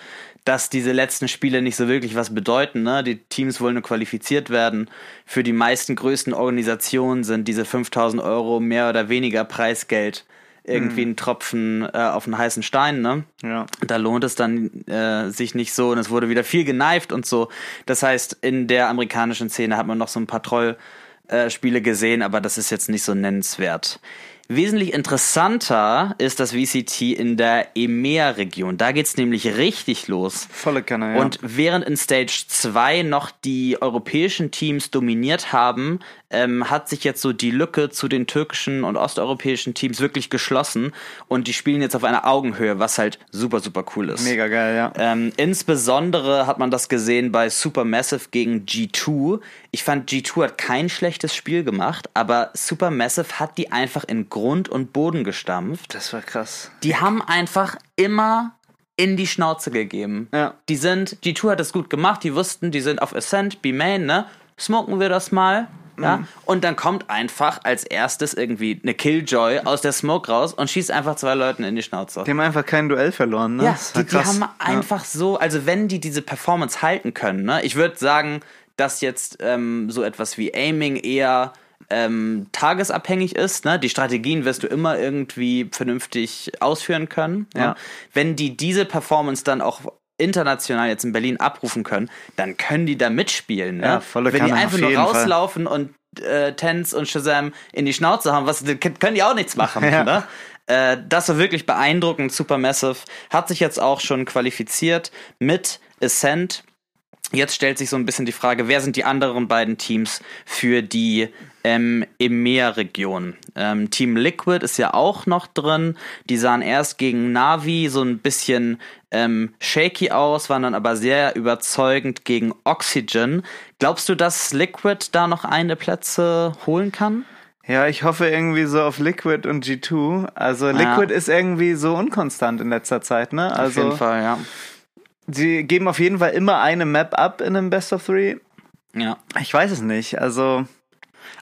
dass 0.49 0.71
diese 0.71 0.93
letzten 0.93 1.29
Spiele 1.29 1.61
nicht 1.61 1.77
so 1.77 1.89
wirklich 1.89 2.15
was 2.15 2.35
bedeuten. 2.35 2.83
Ne? 2.83 3.05
Die 3.05 3.17
Teams 3.17 3.61
wollen 3.61 3.75
nur 3.75 3.83
qualifiziert 3.83 4.49
werden. 4.49 4.89
Für 5.27 5.43
die 5.43 5.53
meisten 5.53 5.95
größten 5.95 6.33
Organisationen 6.33 7.23
sind 7.23 7.47
diese 7.47 7.67
5000 7.67 8.23
Euro 8.23 8.59
mehr 8.59 8.89
oder 8.89 9.11
weniger 9.11 9.45
Preisgeld 9.45 10.25
irgendwie 10.65 11.03
ein 11.03 11.17
Tropfen 11.17 11.83
äh, 11.83 11.99
auf 11.99 12.25
einen 12.25 12.39
heißen 12.39 12.63
Stein. 12.63 13.03
Ne? 13.03 13.25
Ja. 13.43 13.67
Da 13.87 13.97
lohnt 13.97 14.25
es 14.25 14.37
dann 14.37 14.87
äh, 14.87 15.29
sich 15.31 15.55
nicht 15.55 15.75
so 15.75 15.91
und 15.91 15.99
es 15.99 16.09
wurde 16.09 16.31
wieder 16.31 16.45
viel 16.45 16.65
geneift 16.65 17.13
und 17.13 17.27
so. 17.27 17.51
Das 17.85 18.03
heißt, 18.03 18.39
in 18.41 18.69
der 18.69 18.89
amerikanischen 18.89 19.51
Szene 19.51 19.77
hat 19.77 19.87
man 19.87 19.99
noch 19.99 20.09
so 20.09 20.19
ein 20.19 20.27
paar 20.27 20.43
Troll-Spiele 20.43 21.83
gesehen, 21.83 22.23
aber 22.23 22.41
das 22.41 22.57
ist 22.57 22.71
jetzt 22.71 22.89
nicht 22.89 23.03
so 23.03 23.13
nennenswert. 23.13 24.01
Wesentlich 24.51 24.95
interessanter 24.95 26.15
ist 26.17 26.41
das 26.41 26.53
VCT 26.53 27.03
in 27.03 27.37
der 27.37 27.77
EMEA-Region. 27.77 28.79
Da 28.79 28.93
geht's 28.93 29.19
nämlich 29.19 29.59
richtig 29.59 30.09
los. 30.09 30.49
Volle 30.51 30.83
Kanne, 30.83 31.17
ja. 31.17 31.21
Und 31.21 31.39
während 31.43 31.85
in 31.85 31.99
Stage 31.99 32.45
2 32.49 33.03
noch 33.03 33.31
die 33.31 33.77
europäischen 33.83 34.51
Teams 34.51 34.91
dominiert 34.91 35.53
haben, 35.53 36.01
ähm, 36.31 36.71
hat 36.71 36.89
sich 36.89 37.05
jetzt 37.05 37.23
so 37.23 37.33
die 37.33 37.51
Lücke 37.51 37.91
zu 37.91 38.09
den 38.09 38.27
türkischen 38.27 38.85
und 38.85 38.97
osteuropäischen 38.97 39.75
Teams 39.75 40.01
wirklich 40.01 40.31
geschlossen 40.31 40.93
und 41.27 41.47
die 41.47 41.53
spielen 41.53 41.81
jetzt 41.81 41.97
auf 41.97 42.05
einer 42.05 42.27
Augenhöhe, 42.27 42.79
was 42.79 42.99
halt 42.99 43.19
super, 43.31 43.61
super 43.61 43.85
cool 43.97 44.11
ist. 44.11 44.25
Mega 44.25 44.49
geil, 44.49 44.77
ja. 44.77 44.93
Ähm, 44.97 45.33
insbesondere 45.37 46.47
hat 46.47 46.59
man 46.59 46.71
das 46.71 46.89
gesehen 46.89 47.33
bei 47.33 47.49
Supermassive 47.49 48.29
gegen 48.31 48.65
G2. 48.67 49.41
Ich 49.71 49.85
fand, 49.85 50.11
G2 50.11 50.45
hat 50.45 50.59
kein 50.59 50.89
schlechtes 50.89 51.35
Spiel 51.35 51.65
gemacht, 51.65 52.11
aber 52.15 52.51
Supermassive 52.55 53.39
hat 53.39 53.57
die 53.59 53.73
einfach 53.73 54.05
in 54.05 54.29
Grund 54.39 54.69
und 54.69 54.93
Boden 54.93 55.25
gestampft. 55.25 55.95
Das 55.95 56.13
war 56.13 56.23
krass. 56.23 56.71
Die 56.85 56.97
haben 56.97 57.21
einfach 57.23 57.77
immer 57.97 58.53
in 58.97 59.17
die 59.17 59.27
Schnauze 59.27 59.73
gegeben. 59.73 60.29
Ja. 60.33 60.55
Die 60.69 60.77
sind, 60.77 61.19
G2 61.25 61.51
hat 61.51 61.61
das 61.61 61.73
gut 61.73 61.91
gemacht, 61.91 62.23
die 62.23 62.35
wussten, 62.35 62.71
die 62.71 62.81
sind 62.81 63.03
auf 63.03 63.15
Ascent, 63.15 63.63
B-Main, 63.63 64.07
ne? 64.07 64.27
Smoken 64.59 65.01
wir 65.01 65.09
das 65.09 65.33
mal. 65.33 65.67
Ja, 66.01 66.23
und 66.45 66.63
dann 66.63 66.77
kommt 66.77 67.11
einfach 67.11 67.59
als 67.65 67.83
erstes 67.83 68.33
irgendwie 68.33 68.79
eine 68.81 68.95
Killjoy 68.95 69.59
aus 69.65 69.81
der 69.81 69.91
Smoke 69.91 70.31
raus 70.31 70.55
und 70.55 70.71
schießt 70.71 70.93
einfach 70.93 71.17
zwei 71.17 71.35
Leuten 71.35 71.65
in 71.65 71.75
die 71.75 71.83
Schnauze. 71.83 72.23
Die 72.23 72.31
haben 72.31 72.39
einfach 72.39 72.65
kein 72.65 72.89
Duell 72.89 73.11
verloren, 73.11 73.57
ne? 73.57 73.65
Ja, 73.65 73.79
die, 73.97 74.05
die 74.05 74.17
haben 74.17 74.45
einfach 74.61 75.05
so, 75.05 75.39
also 75.39 75.67
wenn 75.67 75.89
die 75.89 75.99
diese 75.99 76.23
Performance 76.23 76.83
halten 76.83 77.15
können, 77.15 77.43
ne, 77.43 77.65
ich 77.65 77.75
würde 77.75 77.99
sagen, 77.99 78.43
dass 78.77 79.01
jetzt 79.01 79.39
ähm, 79.41 79.91
so 79.91 80.05
etwas 80.05 80.39
wie 80.39 80.55
Aiming 80.55 80.95
eher 80.95 81.53
ähm, 81.91 82.47
tagesabhängig 82.53 83.35
ist, 83.37 83.65
ne? 83.65 83.79
Die 83.79 83.89
Strategien 83.89 84.45
wirst 84.45 84.63
du 84.63 84.67
immer 84.67 84.99
irgendwie 84.99 85.69
vernünftig 85.73 86.53
ausführen 86.61 87.09
können. 87.09 87.47
Ja. 87.55 87.69
Ne? 87.69 87.75
Wenn 88.13 88.37
die 88.37 88.57
diese 88.57 88.85
Performance 88.85 89.45
dann 89.45 89.61
auch 89.61 89.81
international 90.19 90.89
jetzt 90.89 91.05
in 91.05 91.13
Berlin 91.13 91.39
abrufen 91.39 91.85
können, 91.85 92.11
dann 92.37 92.57
können 92.57 92.87
die 92.87 92.99
da 92.99 93.09
mitspielen. 93.09 93.79
Ne? 93.79 93.87
Ja, 93.87 94.01
volle 94.01 94.33
Wenn 94.33 94.45
die 94.45 94.51
Kanne, 94.51 94.63
einfach 94.63 94.75
auf 94.75 94.81
nur 94.81 94.91
jeden 94.91 95.03
Fall. 95.03 95.15
rauslaufen 95.15 95.67
und 95.67 95.95
äh, 96.21 96.53
Tens 96.55 96.93
und 96.93 97.09
Shazam 97.09 97.53
in 97.73 97.87
die 97.87 97.93
Schnauze 97.93 98.33
haben, 98.33 98.47
was 98.47 98.65
können 98.65 99.15
die 99.15 99.23
auch 99.23 99.35
nichts 99.35 99.57
machen. 99.57 99.85
Ja. 99.89 100.05
Ne? 100.05 100.25
Äh, 100.67 100.99
das 101.09 101.29
war 101.29 101.39
wirklich 101.39 101.65
beeindruckend. 101.65 102.33
Supermassive 102.33 102.97
hat 103.31 103.49
sich 103.49 103.61
jetzt 103.61 103.81
auch 103.81 104.01
schon 104.01 104.25
qualifiziert 104.25 105.11
mit 105.39 105.81
Ascent. 106.03 106.65
Jetzt 107.33 107.55
stellt 107.55 107.79
sich 107.79 107.91
so 107.91 107.97
ein 107.97 108.07
bisschen 108.07 108.27
die 108.27 108.33
Frage, 108.33 108.69
wer 108.69 108.81
sind 108.81 108.97
die 108.97 109.05
anderen 109.05 109.49
beiden 109.49 109.79
Teams 109.79 110.21
für 110.45 110.83
die 110.83 111.29
ähm, 111.69 112.05
EMEA-Region? 112.19 113.37
Ähm, 113.55 113.91
Team 113.91 114.17
Liquid 114.17 114.65
ist 114.65 114.79
ja 114.79 114.95
auch 114.95 115.27
noch 115.27 115.47
drin. 115.47 115.97
Die 116.29 116.37
sahen 116.37 116.63
erst 116.63 116.99
gegen 116.99 117.33
Navi 117.33 117.89
so 117.89 118.03
ein 118.03 118.19
bisschen 118.19 118.81
ähm, 119.11 119.55
shaky 119.61 120.11
aus, 120.11 120.49
waren 120.51 120.63
dann 120.63 120.75
aber 120.75 120.97
sehr 120.97 121.37
überzeugend 121.37 122.25
gegen 122.25 122.55
Oxygen. 122.65 123.43
Glaubst 123.79 124.09
du, 124.09 124.15
dass 124.15 124.53
Liquid 124.53 125.09
da 125.13 125.27
noch 125.29 125.45
eine 125.45 125.77
Plätze 125.77 126.53
holen 126.67 126.91
kann? 126.93 127.25
Ja, 127.67 127.87
ich 127.87 128.03
hoffe 128.03 128.27
irgendwie 128.29 128.65
so 128.65 128.81
auf 128.83 128.99
Liquid 128.99 129.47
und 129.47 129.65
G2. 129.65 130.29
Also 130.35 130.71
Liquid 130.71 131.13
ist 131.13 131.29
irgendwie 131.29 131.75
so 131.75 131.95
unkonstant 131.97 132.61
in 132.63 132.71
letzter 132.71 133.03
Zeit, 133.03 133.35
ne? 133.35 133.53
Auf 133.53 133.59
Also 133.59 133.83
jeden 133.83 133.97
Fall, 133.97 134.23
ja. 134.23 134.39
sie 135.27 135.65
geben 135.65 135.87
auf 135.87 135.99
jeden 136.01 136.19
Fall 136.19 136.31
immer 136.31 136.61
eine 136.63 136.87
Map 136.87 137.19
ab 137.19 137.43
in 137.43 137.57
einem 137.57 137.69
Best 137.69 137.93
of 137.93 138.07
Three. 138.07 138.37
ja. 138.95 139.19
Ich 139.39 139.53
weiß 139.53 139.71
es 139.71 139.83
nicht. 139.83 140.19
Also 140.19 140.65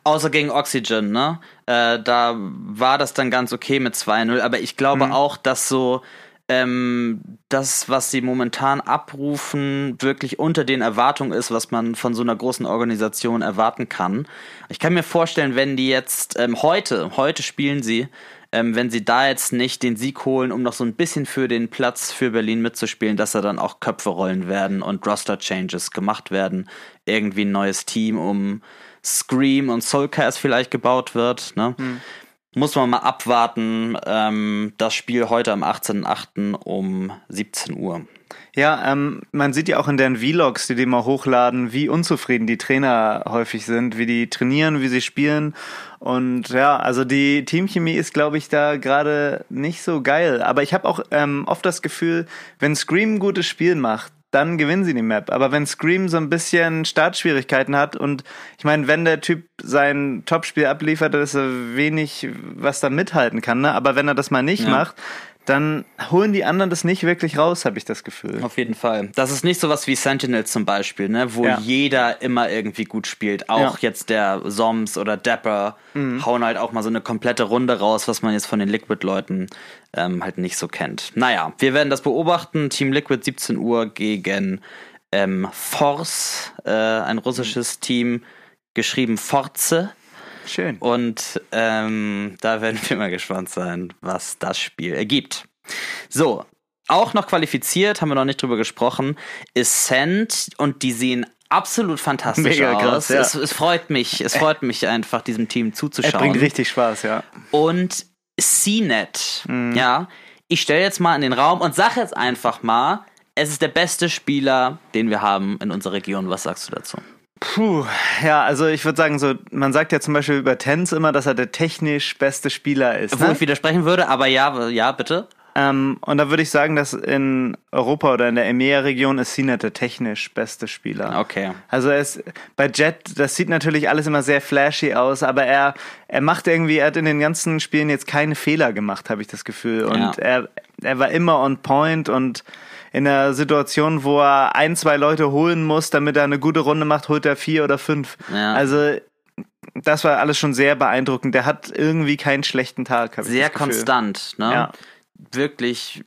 Außer 0.05 0.31
gegen 0.31 0.51
Oxygen, 0.51 1.11
ne? 1.11 1.41
Äh, 1.67 2.01
da 2.03 2.37
war 2.37 2.99
das 2.99 3.15
dann 3.15 3.31
ganz 3.31 3.53
okay 3.53 3.81
mit 3.81 3.95
2-0, 3.95 4.41
aber 4.41 4.61
ich 4.61 4.77
glaube 4.77 5.13
auch, 5.13 5.37
dass 5.37 5.69
so 5.69 6.03
ähm, 6.49 7.21
das, 7.49 7.89
was 7.89 8.11
sie 8.11 8.21
momentan 8.21 8.81
abrufen, 8.81 9.97
wirklich 10.01 10.39
unter 10.39 10.65
den 10.65 10.81
Erwartungen 10.81 11.33
ist, 11.33 11.51
was 11.51 11.71
man 11.71 11.95
von 11.97 12.15
so 12.15 12.23
einer 12.23 12.37
großen 12.37 12.67
Organisation 12.67 13.43
erwarten 13.43 13.89
kann. 13.89 14.29
Ich 14.69 14.79
kann 14.79 14.95
mir 14.95 15.03
vorstellen, 15.03 15.57
wenn 15.57 15.77
die 15.77 15.89
jetzt 15.89 16.39
ähm, 16.39 16.63
heute, 16.63 17.17
heute 17.17 17.43
spielen 17.43 17.83
sie, 17.83 18.09
ähm, 18.53 18.77
wenn 18.77 18.91
sie 18.91 19.05
da 19.05 19.27
jetzt 19.27 19.53
nicht 19.53 19.83
den 19.83 19.97
Sieg 19.97 20.25
holen, 20.25 20.53
um 20.53 20.63
noch 20.63 20.73
so 20.73 20.85
ein 20.85 20.95
bisschen 20.95 21.27
für 21.27 21.49
den 21.49 21.69
Platz 21.69 22.13
für 22.13 22.31
Berlin 22.31 22.63
mitzuspielen, 22.63 23.17
dass 23.17 23.33
da 23.33 23.41
dann 23.41 23.59
auch 23.59 23.81
Köpfe 23.81 24.11
rollen 24.11 24.47
werden 24.47 24.83
und 24.83 25.05
Roster-Changes 25.05 25.91
gemacht 25.91 26.31
werden. 26.31 26.71
Irgendwie 27.07 27.45
ein 27.45 27.53
neues 27.53 27.87
Team 27.87 28.19
um 28.19 28.63
Scream 29.07 29.69
und 29.69 29.83
Soulcast 29.83 30.39
vielleicht 30.39 30.71
gebaut 30.71 31.15
wird. 31.15 31.55
Ne? 31.57 31.75
Hm. 31.79 32.01
Muss 32.55 32.75
man 32.75 32.91
mal 32.91 32.99
abwarten. 32.99 33.97
Ähm, 34.05 34.73
das 34.79 34.95
Spiel 34.95 35.29
heute 35.29 35.53
am 35.53 35.63
18.08. 35.63 36.55
um 36.55 37.13
17 37.29 37.79
Uhr. 37.79 38.07
Ja, 38.57 38.91
ähm, 38.91 39.21
man 39.31 39.53
sieht 39.53 39.69
ja 39.69 39.79
auch 39.79 39.87
in 39.87 39.99
deren 39.99 40.17
Vlogs, 40.17 40.67
die 40.67 40.75
die 40.75 40.87
mal 40.87 41.05
hochladen, 41.05 41.73
wie 41.73 41.89
unzufrieden 41.91 42.47
die 42.47 42.57
Trainer 42.57 43.25
häufig 43.29 43.67
sind, 43.67 43.99
wie 43.99 44.07
die 44.07 44.31
trainieren, 44.31 44.81
wie 44.81 44.89
sie 44.89 45.03
spielen. 45.03 45.55
Und 45.99 46.49
ja, 46.49 46.77
also 46.79 47.05
die 47.05 47.45
Teamchemie 47.45 47.93
ist, 47.93 48.15
glaube 48.15 48.39
ich, 48.39 48.49
da 48.49 48.79
gerade 48.79 49.45
nicht 49.51 49.83
so 49.83 50.01
geil. 50.01 50.43
Aber 50.43 50.63
ich 50.63 50.73
habe 50.73 50.89
auch 50.89 51.01
ähm, 51.11 51.45
oft 51.47 51.65
das 51.67 51.83
Gefühl, 51.83 52.27
wenn 52.59 52.75
Scream 52.75 53.17
ein 53.17 53.19
gutes 53.19 53.47
Spiel 53.47 53.75
macht, 53.75 54.13
dann 54.31 54.59
gewinnen 54.59 54.85
sie 54.85 54.95
die 54.95 55.03
Map. 55.03 55.31
Aber 55.31 55.53
wenn 55.53 55.67
Scream 55.67 56.09
so 56.09 56.17
ein 56.17 56.29
bisschen 56.29 56.85
Startschwierigkeiten 56.85 57.77
hat 57.77 57.97
und 57.97 58.25
ich 58.59 58.65
meine, 58.65 58.89
wenn 58.89 59.05
der 59.05 59.21
Typ 59.21 59.49
sein 59.63 60.23
Topspiel 60.27 60.67
abliefert, 60.67 61.15
ist 61.15 61.35
er 61.35 61.77
wenig, 61.77 62.29
was 62.55 62.81
da 62.81 62.91
mithalten 62.91 63.41
kann. 63.41 63.61
Ne? 63.61 63.73
Aber 63.73 63.97
wenn 63.97 64.09
er 64.09 64.15
das 64.15 64.31
mal 64.31 64.43
nicht 64.43 64.65
ja. 64.65 64.71
macht, 64.71 64.97
dann 65.47 65.85
holen 66.11 66.33
die 66.33 66.45
anderen 66.45 66.71
das 66.71 66.85
nicht 66.85 67.05
wirklich 67.05 67.39
raus, 67.39 67.65
habe 67.65 67.79
ich 67.79 67.85
das 67.85 68.05
Gefühl. 68.05 68.43
Auf 68.43 68.59
jeden 68.59 68.75
Fall. 68.75 69.11
Das 69.15 69.31
ist 69.31 69.45
nicht 69.45 69.61
sowas 69.61 69.87
wie 69.87 69.95
Sentinels 69.95 70.53
zum 70.53 70.65
Beispiel, 70.65 71.09
ne, 71.09 71.35
wo 71.35 71.45
ja. 71.45 71.59
jeder 71.59 72.21
immer 72.21 72.51
irgendwie 72.51 72.85
gut 72.85 73.07
spielt. 73.07 73.49
Auch 73.49 73.79
ja. 73.79 73.89
jetzt 73.89 74.11
der 74.11 74.43
Soms 74.45 74.99
oder 74.99 75.17
Dapper 75.17 75.77
mhm. 75.95 76.25
hauen 76.27 76.45
halt 76.45 76.59
auch 76.59 76.73
mal 76.73 76.83
so 76.83 76.89
eine 76.89 77.01
komplette 77.01 77.45
Runde 77.45 77.79
raus, 77.79 78.09
was 78.09 78.23
man 78.23 78.33
jetzt 78.33 78.47
von 78.47 78.59
den 78.59 78.69
Liquid-Leuten 78.69 79.47
ähm, 79.95 80.23
halt 80.23 80.39
nicht 80.39 80.57
so 80.57 80.69
kennt. 80.69 81.13
Naja, 81.15 81.53
wir 81.59 81.75
werden 81.75 81.91
das 81.91 82.03
beobachten. 82.03 82.71
Team 82.71 82.93
Liquid 82.93 83.25
17 83.25 83.57
Uhr 83.57 83.87
gegen 83.87 84.61
ähm, 85.13 85.49
Force, 85.53 86.53
äh, 86.65 86.71
ein 86.71 87.19
russisches 87.19 87.77
mhm. 87.77 87.81
Team, 87.81 88.25
geschrieben 88.75 89.17
Forze. 89.17 89.93
Schön. 90.47 90.77
Und 90.79 91.41
ähm, 91.53 92.37
da 92.41 92.61
werden 92.61 92.81
wir 92.89 92.97
mal 92.97 93.11
gespannt 93.11 93.49
sein, 93.49 93.93
was 94.01 94.39
das 94.39 94.59
Spiel 94.59 94.95
ergibt. 94.95 95.45
So, 96.09 96.45
auch 96.89 97.15
noch 97.15 97.27
qualifiziert, 97.27 98.01
haben 98.01 98.09
wir 98.09 98.15
noch 98.15 98.25
nicht 98.25 98.41
drüber 98.41 98.57
gesprochen, 98.57 99.17
ist 99.55 99.87
Sand 99.87 100.51
und 100.57 100.83
die 100.83 100.93
sehen 100.93 101.27
absolut 101.49 102.01
fantastisch 102.01 102.45
Mega 102.45 102.75
aus. 102.75 102.83
Krass, 102.83 103.09
ja. 103.09 103.21
es, 103.21 103.35
es, 103.35 103.53
freut 103.53 103.91
mich, 103.91 104.21
es 104.21 104.37
freut 104.37 104.63
mich 104.63 104.87
einfach, 104.87 105.23
diesem 105.23 105.49
Team 105.49 105.75
zuzuschauen. 105.75 106.15
Es 106.15 106.21
bringt 106.21 106.41
richtig 106.41 106.69
Spaß, 106.69 107.03
ja. 107.03 107.23
Und 107.51 108.07
CNET, 108.41 109.45
mhm. 109.49 109.75
ja, 109.75 110.09
ich 110.49 110.61
stelle 110.61 110.83
jetzt 110.83 111.01
mal 111.01 111.15
in 111.17 111.23
den 111.23 111.33
Raum 111.33 111.61
und 111.61 111.75
sage 111.75 112.01
jetzt 112.01 112.17
einfach 112.17 112.63
mal, 112.63 113.05
es 113.35 113.51
ist 113.51 113.63
der 113.63 113.69
beste 113.69 114.09
Spieler, 114.09 114.79
den 114.95 115.11
wir 115.11 115.21
haben 115.21 115.59
in 115.61 115.71
unserer 115.71 115.95
Region. 115.95 116.31
Was 116.31 116.45
sagst 116.45 116.69
du 116.69 116.73
dazu? 116.73 116.99
Puh, 117.55 117.87
ja, 118.25 118.43
also 118.43 118.67
ich 118.67 118.85
würde 118.85 118.97
sagen, 118.97 119.19
so, 119.19 119.35
man 119.51 119.73
sagt 119.73 119.93
ja 119.93 120.01
zum 120.01 120.15
Beispiel 120.15 120.37
über 120.37 120.59
Tenz 120.59 120.93
immer, 120.93 121.13
dass 121.13 121.27
er 121.27 121.35
der 121.35 121.53
technisch 121.53 122.17
beste 122.19 122.51
Spieler 122.51 122.99
ist. 122.99 123.19
Wo 123.21 123.25
ne? 123.25 123.33
ich 123.33 123.41
widersprechen 123.41 123.85
würde, 123.85 124.09
aber 124.09 124.27
ja, 124.27 124.69
ja, 124.69 124.93
bitte. 124.93 125.29
Ähm, 125.55 125.97
und 126.03 126.19
da 126.19 126.29
würde 126.29 126.43
ich 126.43 126.51
sagen, 126.51 126.77
dass 126.77 126.93
in 126.93 127.57
Europa 127.73 128.13
oder 128.13 128.29
in 128.29 128.35
der 128.35 128.47
EMEA-Region 128.47 129.19
ist 129.19 129.35
Sinet 129.35 129.63
der 129.63 129.73
technisch 129.73 130.35
beste 130.35 130.69
Spieler. 130.69 131.19
Okay. 131.21 131.53
Also 131.69 131.89
er 131.89 131.99
ist 131.99 132.23
bei 132.57 132.67
Jet, 132.67 133.19
das 133.19 133.37
sieht 133.37 133.49
natürlich 133.49 133.89
alles 133.89 134.07
immer 134.07 134.23
sehr 134.23 134.43
flashy 134.43 134.93
aus, 134.93 135.23
aber 135.23 135.45
er, 135.45 135.75
er 136.09 136.21
macht 136.21 136.47
irgendwie, 136.47 136.79
er 136.79 136.89
hat 136.89 136.99
in 136.99 137.07
den 137.07 137.21
ganzen 137.21 137.61
Spielen 137.61 137.89
jetzt 137.89 138.07
keine 138.07 138.35
Fehler 138.35 138.75
gemacht, 138.75 139.09
habe 139.09 139.23
ich 139.23 139.29
das 139.29 139.47
Gefühl. 139.47 139.85
Und 139.85 139.99
ja. 139.99 140.13
er, 140.19 140.49
er 140.83 140.99
war 140.99 141.11
immer 141.11 141.41
on 141.41 141.57
point 141.59 142.11
und 142.11 142.45
in 142.97 143.07
einer 143.07 143.35
Situation, 143.35 144.05
wo 144.05 144.21
er 144.21 144.57
ein, 144.57 144.75
zwei 144.75 144.97
Leute 144.97 145.31
holen 145.31 145.63
muss, 145.65 145.91
damit 145.91 146.17
er 146.17 146.25
eine 146.25 146.39
gute 146.39 146.61
Runde 146.61 146.87
macht, 146.87 147.11
holt 147.11 147.27
er 147.27 147.37
vier 147.37 147.63
oder 147.63 147.77
fünf. 147.77 148.17
Ja. 148.33 148.55
Also 148.55 148.97
das 149.75 150.03
war 150.05 150.17
alles 150.17 150.39
schon 150.39 150.55
sehr 150.55 150.77
beeindruckend. 150.77 151.35
Der 151.35 151.45
hat 151.45 151.71
irgendwie 151.77 152.17
keinen 152.17 152.43
schlechten 152.43 152.87
Tag. 152.87 153.19
Sehr 153.21 153.51
konstant, 153.51 154.37
ne? 154.39 154.51
Ja. 154.51 154.73
Wirklich 155.31 156.05